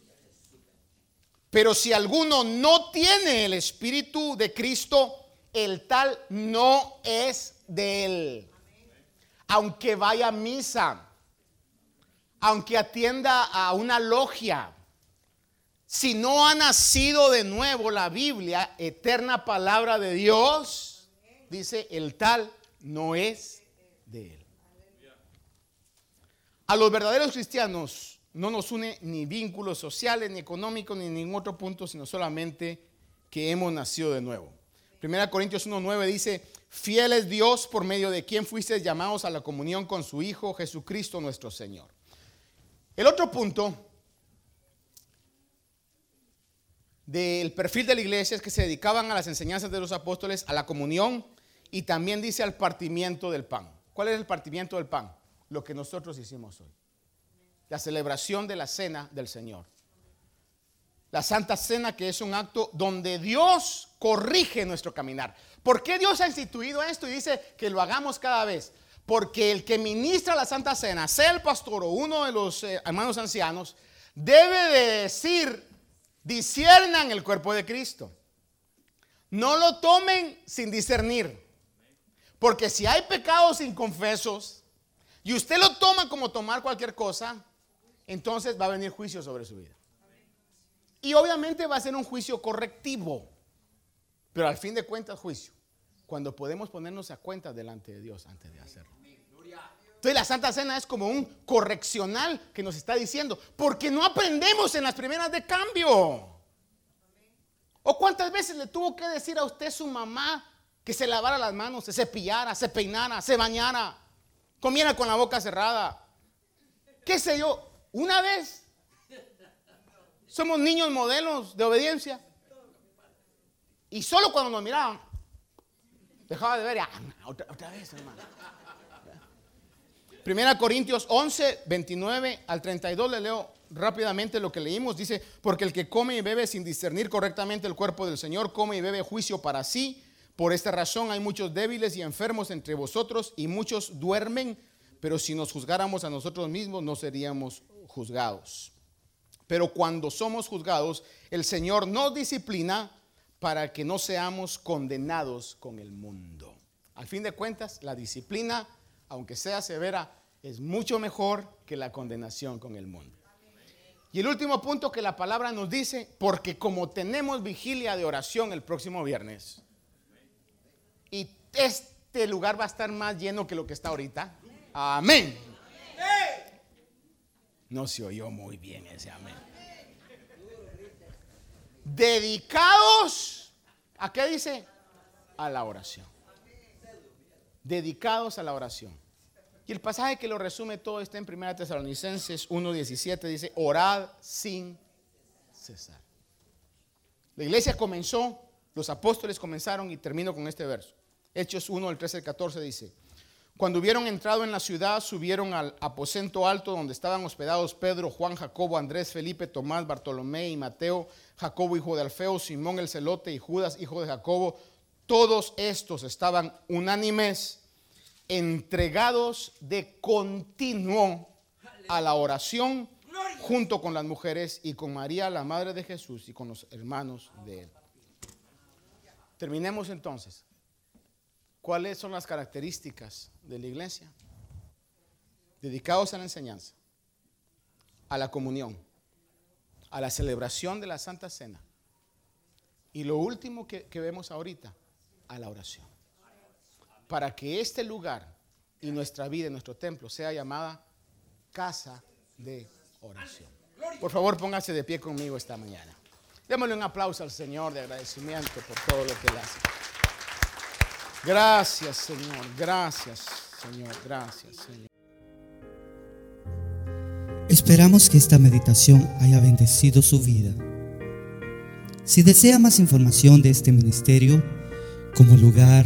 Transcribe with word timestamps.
Pero 1.50 1.74
si 1.74 1.94
alguno 1.94 2.44
no 2.44 2.92
tiene 2.92 3.46
el 3.46 3.54
Espíritu 3.54 4.36
de 4.36 4.54
Cristo, 4.54 5.16
el 5.54 5.88
tal 5.88 6.20
no 6.30 6.98
es 7.04 7.56
de 7.68 8.06
él. 8.06 8.52
Aunque 9.48 9.96
vaya 9.96 10.28
a 10.28 10.32
misa, 10.32 11.07
aunque 12.40 12.78
atienda 12.78 13.44
a 13.44 13.74
una 13.74 14.00
logia, 14.00 14.74
si 15.86 16.14
no 16.14 16.48
ha 16.48 16.54
nacido 16.54 17.32
de 17.32 17.44
nuevo 17.44 17.92
la 17.92 18.10
Biblia, 18.10 18.76
eterna 18.78 19.46
palabra 19.46 19.98
de 19.98 20.14
Dios, 20.14 21.10
dice, 21.50 21.88
el 21.92 22.16
tal 22.16 22.52
no 22.82 23.16
es 23.16 23.64
de 24.06 24.34
él. 24.34 24.46
A 26.68 26.76
los 26.76 26.92
verdaderos 26.92 27.32
cristianos 27.32 28.20
no 28.34 28.52
nos 28.52 28.72
une 28.74 28.98
ni 29.02 29.26
vínculos 29.26 29.80
sociales, 29.80 30.30
ni 30.30 30.40
económicos, 30.40 30.98
ni 30.98 31.08
ningún 31.08 31.36
otro 31.36 31.58
punto, 31.58 31.88
sino 31.88 32.06
solamente 32.06 32.84
que 33.30 33.50
hemos 33.52 33.72
nacido 33.72 34.12
de 34.12 34.22
nuevo. 34.22 34.52
Primera 35.00 35.30
Corintios 35.30 35.68
1.9 35.68 36.06
dice, 36.06 36.44
fiel 36.70 37.14
es 37.14 37.30
Dios 37.30 37.66
por 37.68 37.86
medio 37.86 38.10
de 38.10 38.26
quien 38.26 38.46
fuisteis 38.46 38.84
llamados 38.84 39.24
a 39.24 39.30
la 39.30 39.42
comunión 39.42 39.86
con 39.86 40.04
su 40.04 40.22
Hijo 40.22 40.54
Jesucristo 40.54 41.22
nuestro 41.22 41.50
Señor. 41.50 41.97
El 42.98 43.06
otro 43.06 43.30
punto 43.30 43.74
del 47.06 47.54
perfil 47.54 47.86
de 47.86 47.94
la 47.94 48.02
iglesia 48.02 48.36
es 48.36 48.42
que 48.42 48.50
se 48.50 48.64
dedicaban 48.64 49.12
a 49.12 49.14
las 49.14 49.28
enseñanzas 49.28 49.70
de 49.70 49.80
los 49.80 49.92
apóstoles, 49.92 50.44
a 50.48 50.54
la 50.54 50.66
comunión 50.66 51.24
y 51.70 51.84
también 51.84 52.24
dice 52.24 52.42
al 52.42 52.56
partimiento 52.56 53.30
del 53.30 53.46
pan. 53.46 53.72
¿Cuál 53.94 54.08
es 54.08 54.18
el 54.18 54.26
partimiento 54.26 54.78
del 54.78 54.88
pan? 54.88 55.16
Lo 55.50 55.64
que 55.64 55.76
nosotros 55.76 56.18
hicimos 56.18 56.60
hoy. 56.60 56.74
La 57.70 57.78
celebración 57.78 58.48
de 58.48 58.56
la 58.56 58.66
cena 58.66 59.08
del 59.12 59.28
Señor. 59.28 59.66
la 61.12 61.22
Santa 61.22 61.56
Cena, 61.56 61.96
que 61.96 62.10
es 62.10 62.20
un 62.20 62.34
acto 62.34 62.72
donde 62.74 63.20
Dios 63.20 63.90
corrige 64.00 64.66
nuestro 64.66 64.94
caminar. 64.94 65.36
¿Por 65.62 65.84
qué 65.84 66.00
Dios 66.00 66.20
ha 66.20 66.28
instituido 66.28 66.82
esto 66.82 67.08
y 67.08 67.12
dice 67.12 67.40
que 67.58 67.70
lo 67.70 67.80
hagamos 67.80 68.20
cada 68.20 68.44
vez? 68.44 68.74
Porque 69.08 69.54
el 69.54 69.64
que 69.64 69.78
ministra 69.78 70.36
la 70.36 70.46
Santa 70.46 70.76
Cena, 70.76 71.08
sea 71.08 71.32
el 71.32 71.42
pastor 71.42 71.82
o 71.82 71.92
uno 71.92 72.26
de 72.26 72.34
los 72.34 72.62
eh, 72.64 72.82
hermanos 72.86 73.18
ancianos, 73.18 73.78
debe 74.14 74.58
de 74.74 74.86
decir, 75.04 75.66
disiernan 76.26 77.10
el 77.10 77.24
cuerpo 77.24 77.54
de 77.54 77.66
Cristo. 77.66 78.12
No 79.30 79.56
lo 79.56 79.78
tomen 79.78 80.38
sin 80.46 80.70
discernir. 80.70 81.42
Porque 82.38 82.70
si 82.70 82.86
hay 82.86 83.04
pecados 83.04 83.62
inconfesos 83.62 84.66
y 85.24 85.34
usted 85.34 85.58
lo 85.58 85.78
toma 85.78 86.10
como 86.10 86.30
tomar 86.30 86.62
cualquier 86.62 86.94
cosa, 86.94 87.42
entonces 88.08 88.60
va 88.60 88.66
a 88.66 88.70
venir 88.70 88.90
juicio 88.90 89.24
sobre 89.24 89.46
su 89.46 89.56
vida. 89.56 89.76
Y 91.00 91.14
obviamente 91.14 91.66
va 91.66 91.78
a 91.78 91.80
ser 91.80 91.96
un 91.96 92.04
juicio 92.04 92.42
correctivo. 92.42 93.30
Pero 94.34 94.50
al 94.50 94.58
fin 94.58 94.74
de 94.74 94.84
cuentas, 94.84 95.18
juicio. 95.18 95.54
Cuando 96.06 96.36
podemos 96.36 96.70
ponernos 96.70 97.10
a 97.10 97.16
cuenta 97.16 97.54
delante 97.54 97.94
de 97.94 98.02
Dios 98.02 98.26
antes 98.28 98.52
de 98.54 98.60
hacerlo. 98.60 98.97
Entonces 99.98 100.14
la 100.14 100.26
Santa 100.26 100.54
Cena 100.54 100.78
es 100.78 100.86
como 100.86 101.08
un 101.08 101.26
correccional 101.44 102.40
que 102.54 102.62
nos 102.62 102.76
está 102.76 102.94
diciendo, 102.94 103.38
porque 103.56 103.90
no 103.90 104.06
aprendemos 104.06 104.76
en 104.76 104.84
las 104.84 104.94
primeras 104.94 105.32
de 105.32 105.44
cambio. 105.44 106.38
¿O 107.82 107.98
cuántas 107.98 108.32
veces 108.32 108.58
le 108.58 108.68
tuvo 108.68 108.96
que 108.96 109.08
decir 109.08 109.40
a 109.40 109.44
usted 109.44 109.72
su 109.72 109.88
mamá 109.88 110.46
que 110.84 110.94
se 110.94 111.08
lavara 111.08 111.40
las 111.40 111.52
manos, 111.52 111.84
se 111.84 111.94
cepillara, 111.94 112.54
se 112.54 112.70
peinara, 112.70 113.24
se 113.24 113.38
bañara, 113.38 113.98
comiera 114.60 114.96
con 114.96 115.08
la 115.08 115.16
boca 115.16 115.42
cerrada? 115.42 116.06
¿Qué 117.04 117.18
sé 117.18 117.40
yo? 117.40 117.68
Una 117.92 118.22
vez. 118.22 118.66
Somos 120.28 120.60
niños 120.60 120.92
modelos 120.92 121.58
de 121.58 121.64
obediencia. 121.64 122.24
Y 123.90 124.04
solo 124.04 124.32
cuando 124.32 124.52
nos 124.52 124.62
miraban, 124.62 125.02
dejaba 126.28 126.60
de 126.60 126.64
ver, 126.66 126.80
ah, 126.82 126.90
otra, 127.26 127.48
otra 127.50 127.72
vez, 127.72 127.94
hermano. 127.94 128.22
Primera 130.28 130.58
Corintios 130.58 131.06
11, 131.08 131.60
29 131.68 132.40
al 132.48 132.62
32, 132.62 133.12
le 133.12 133.22
leo 133.22 133.50
rápidamente 133.70 134.42
lo 134.42 134.52
que 134.52 134.60
leímos. 134.60 134.98
Dice, 134.98 135.24
porque 135.40 135.64
el 135.64 135.72
que 135.72 135.88
come 135.88 136.18
y 136.18 136.22
bebe 136.22 136.46
sin 136.46 136.66
discernir 136.66 137.08
correctamente 137.08 137.66
el 137.66 137.76
cuerpo 137.76 138.06
del 138.06 138.18
Señor, 138.18 138.52
come 138.52 138.76
y 138.76 138.82
bebe 138.82 139.02
juicio 139.04 139.42
para 139.42 139.64
sí. 139.64 140.04
Por 140.36 140.52
esta 140.52 140.70
razón 140.72 141.12
hay 141.12 141.22
muchos 141.22 141.54
débiles 141.54 141.96
y 141.96 142.02
enfermos 142.02 142.52
entre 142.52 142.74
vosotros 142.74 143.34
y 143.38 143.48
muchos 143.48 144.02
duermen, 144.02 144.60
pero 145.00 145.18
si 145.18 145.34
nos 145.34 145.54
juzgáramos 145.54 146.04
a 146.04 146.10
nosotros 146.10 146.50
mismos 146.50 146.84
no 146.84 146.98
seríamos 146.98 147.64
juzgados. 147.88 148.74
Pero 149.48 149.72
cuando 149.72 150.12
somos 150.12 150.50
juzgados, 150.50 151.06
el 151.32 151.46
Señor 151.46 151.88
nos 151.88 152.14
disciplina 152.14 152.92
para 153.40 153.72
que 153.72 153.86
no 153.86 153.98
seamos 153.98 154.60
condenados 154.60 155.56
con 155.56 155.80
el 155.80 155.94
mundo. 155.94 156.54
Al 156.96 157.08
fin 157.08 157.24
de 157.24 157.32
cuentas, 157.32 157.82
la 157.82 157.96
disciplina, 157.96 158.68
aunque 159.08 159.38
sea 159.38 159.62
severa, 159.62 160.17
es 160.44 160.60
mucho 160.60 161.00
mejor 161.00 161.48
que 161.66 161.76
la 161.76 161.92
condenación 161.92 162.60
con 162.60 162.76
el 162.76 162.88
mundo. 162.88 163.16
Y 164.12 164.20
el 164.22 164.28
último 164.28 164.62
punto 164.62 164.92
que 164.92 165.02
la 165.02 165.16
palabra 165.16 165.52
nos 165.52 165.70
dice, 165.70 166.10
porque 166.18 166.58
como 166.58 166.90
tenemos 166.90 167.44
vigilia 167.44 167.96
de 167.96 168.06
oración 168.06 168.54
el 168.54 168.64
próximo 168.64 169.04
viernes, 169.04 169.62
y 171.12 171.30
este 171.54 172.28
lugar 172.28 172.60
va 172.60 172.64
a 172.64 172.68
estar 172.68 172.92
más 172.92 173.18
lleno 173.18 173.46
que 173.46 173.56
lo 173.56 173.68
que 173.68 173.74
está 173.74 173.90
ahorita, 173.90 174.36
amén. 174.74 175.38
No 177.70 177.86
se 177.86 178.04
oyó 178.04 178.32
muy 178.32 178.58
bien 178.58 178.88
ese 178.88 179.12
amén 179.12 179.36
dedicados, 181.96 183.54
¿a 183.98 184.12
qué 184.12 184.28
dice? 184.28 184.66
A 185.38 185.50
la 185.50 185.64
oración. 185.64 186.06
Dedicados 187.64 188.38
a 188.40 188.44
la 188.44 188.54
oración. 188.54 188.98
Y 189.68 189.74
el 189.74 189.82
pasaje 189.82 190.18
que 190.18 190.30
lo 190.30 190.38
resume 190.38 190.78
todo 190.78 191.02
está 191.02 191.18
en 191.18 191.28
1 191.28 191.56
Tesalonicenses 191.58 192.50
1.17, 192.50 193.28
dice, 193.28 193.52
orad 193.56 194.08
sin 194.22 194.78
cesar. 195.52 196.00
La 197.36 197.44
iglesia 197.44 197.76
comenzó, 197.76 198.40
los 198.74 198.90
apóstoles 198.90 199.38
comenzaron 199.38 199.92
y 199.92 199.98
termino 199.98 200.34
con 200.34 200.48
este 200.48 200.66
verso. 200.66 200.96
Hechos 201.34 201.70
1, 201.70 201.90
el 201.90 201.98
13 201.98 202.18
al 202.18 202.24
14 202.24 202.62
dice, 202.62 202.94
cuando 203.58 203.80
hubieron 203.80 204.08
entrado 204.08 204.44
en 204.44 204.52
la 204.52 204.60
ciudad, 204.60 205.02
subieron 205.02 205.54
al 205.54 205.76
aposento 205.82 206.48
alto 206.48 206.72
donde 206.72 206.94
estaban 206.94 207.26
hospedados 207.26 207.74
Pedro, 207.74 208.10
Juan, 208.10 208.36
Jacobo, 208.36 208.78
Andrés, 208.78 209.12
Felipe, 209.12 209.48
Tomás, 209.48 209.86
Bartolomé 209.86 210.50
y 210.50 210.58
Mateo, 210.58 211.08
Jacobo, 211.36 211.76
hijo 211.76 211.96
de 211.96 212.04
Alfeo, 212.04 212.40
Simón 212.40 212.80
el 212.80 212.88
celote 212.88 213.34
y 213.34 213.40
Judas, 213.40 213.78
hijo 213.82 214.00
de 214.00 214.08
Jacobo. 214.08 214.58
Todos 215.08 215.56
estos 215.58 216.04
estaban 216.04 216.56
unánimes, 216.70 217.60
entregados 218.28 219.54
de 219.60 220.00
continuo 220.00 221.28
a 221.88 222.02
la 222.02 222.14
oración, 222.14 222.90
junto 223.40 223.82
con 223.82 223.94
las 223.94 224.04
mujeres 224.04 224.60
y 224.64 224.74
con 224.74 224.94
María, 224.94 225.30
la 225.30 225.44
madre 225.44 225.74
de 225.74 225.84
Jesús, 225.84 226.28
y 226.30 226.34
con 226.34 226.48
los 226.48 226.68
hermanos 226.72 227.32
de 227.46 227.64
él. 227.64 227.72
Terminemos 229.38 229.90
entonces. 229.90 230.44
¿Cuáles 231.62 231.98
son 231.98 232.14
las 232.14 232.26
características 232.26 233.30
de 233.44 233.60
la 233.60 233.68
iglesia? 233.68 234.10
Dedicados 235.62 236.14
a 236.14 236.18
la 236.18 236.24
enseñanza, 236.24 236.74
a 238.08 238.18
la 238.18 238.32
comunión, 238.32 238.78
a 239.90 240.00
la 240.00 240.10
celebración 240.10 240.80
de 240.80 240.88
la 240.88 240.98
Santa 240.98 241.30
Cena. 241.30 241.62
Y 242.94 243.04
lo 243.04 243.18
último 243.18 243.68
que, 243.68 243.86
vemos 243.94 244.32
ahorita, 244.32 244.74
a 245.28 245.40
la 245.40 245.50
oración. 245.50 245.86
Para 247.08 247.36
que 247.36 247.62
este 247.62 247.84
lugar 247.84 248.36
y 248.82 248.92
nuestra 248.92 249.28
vida, 249.28 249.50
nuestro 249.50 249.76
templo, 249.76 250.10
sea 250.10 250.32
llamada 250.34 250.84
casa 251.52 252.04
de 252.38 252.68
oración. 253.02 253.50
Por 254.00 254.12
favor, 254.12 254.38
póngase 254.38 254.74
de 254.74 254.84
pie 254.84 255.00
conmigo 255.00 255.38
esta 255.38 255.58
mañana. 255.58 255.94
Démosle 256.48 256.76
un 256.76 256.84
aplauso 256.84 257.24
al 257.24 257.32
Señor 257.32 257.74
de 257.74 257.82
agradecimiento 257.82 258.62
por 258.68 258.78
todo 258.88 259.04
lo 259.04 259.20
que 259.20 259.28
Él 259.28 259.38
hace. 259.38 259.60
Gracias, 261.26 261.98
Señor. 261.98 262.46
Gracias, 262.58 263.26
Señor. 263.62 263.96
Gracias, 264.06 264.56
Señor. 264.56 264.88
Esperamos 267.50 268.10
que 268.10 268.18
esta 268.18 268.38
meditación 268.38 269.10
haya 269.22 269.40
bendecido 269.40 270.02
su 270.02 270.22
vida. 270.22 270.54
Si 272.04 272.22
desea 272.22 272.60
más 272.60 272.80
información 272.80 273.42
de 273.42 273.50
este 273.50 273.72
ministerio, 273.72 274.44
como 275.16 275.36
lugar, 275.36 275.86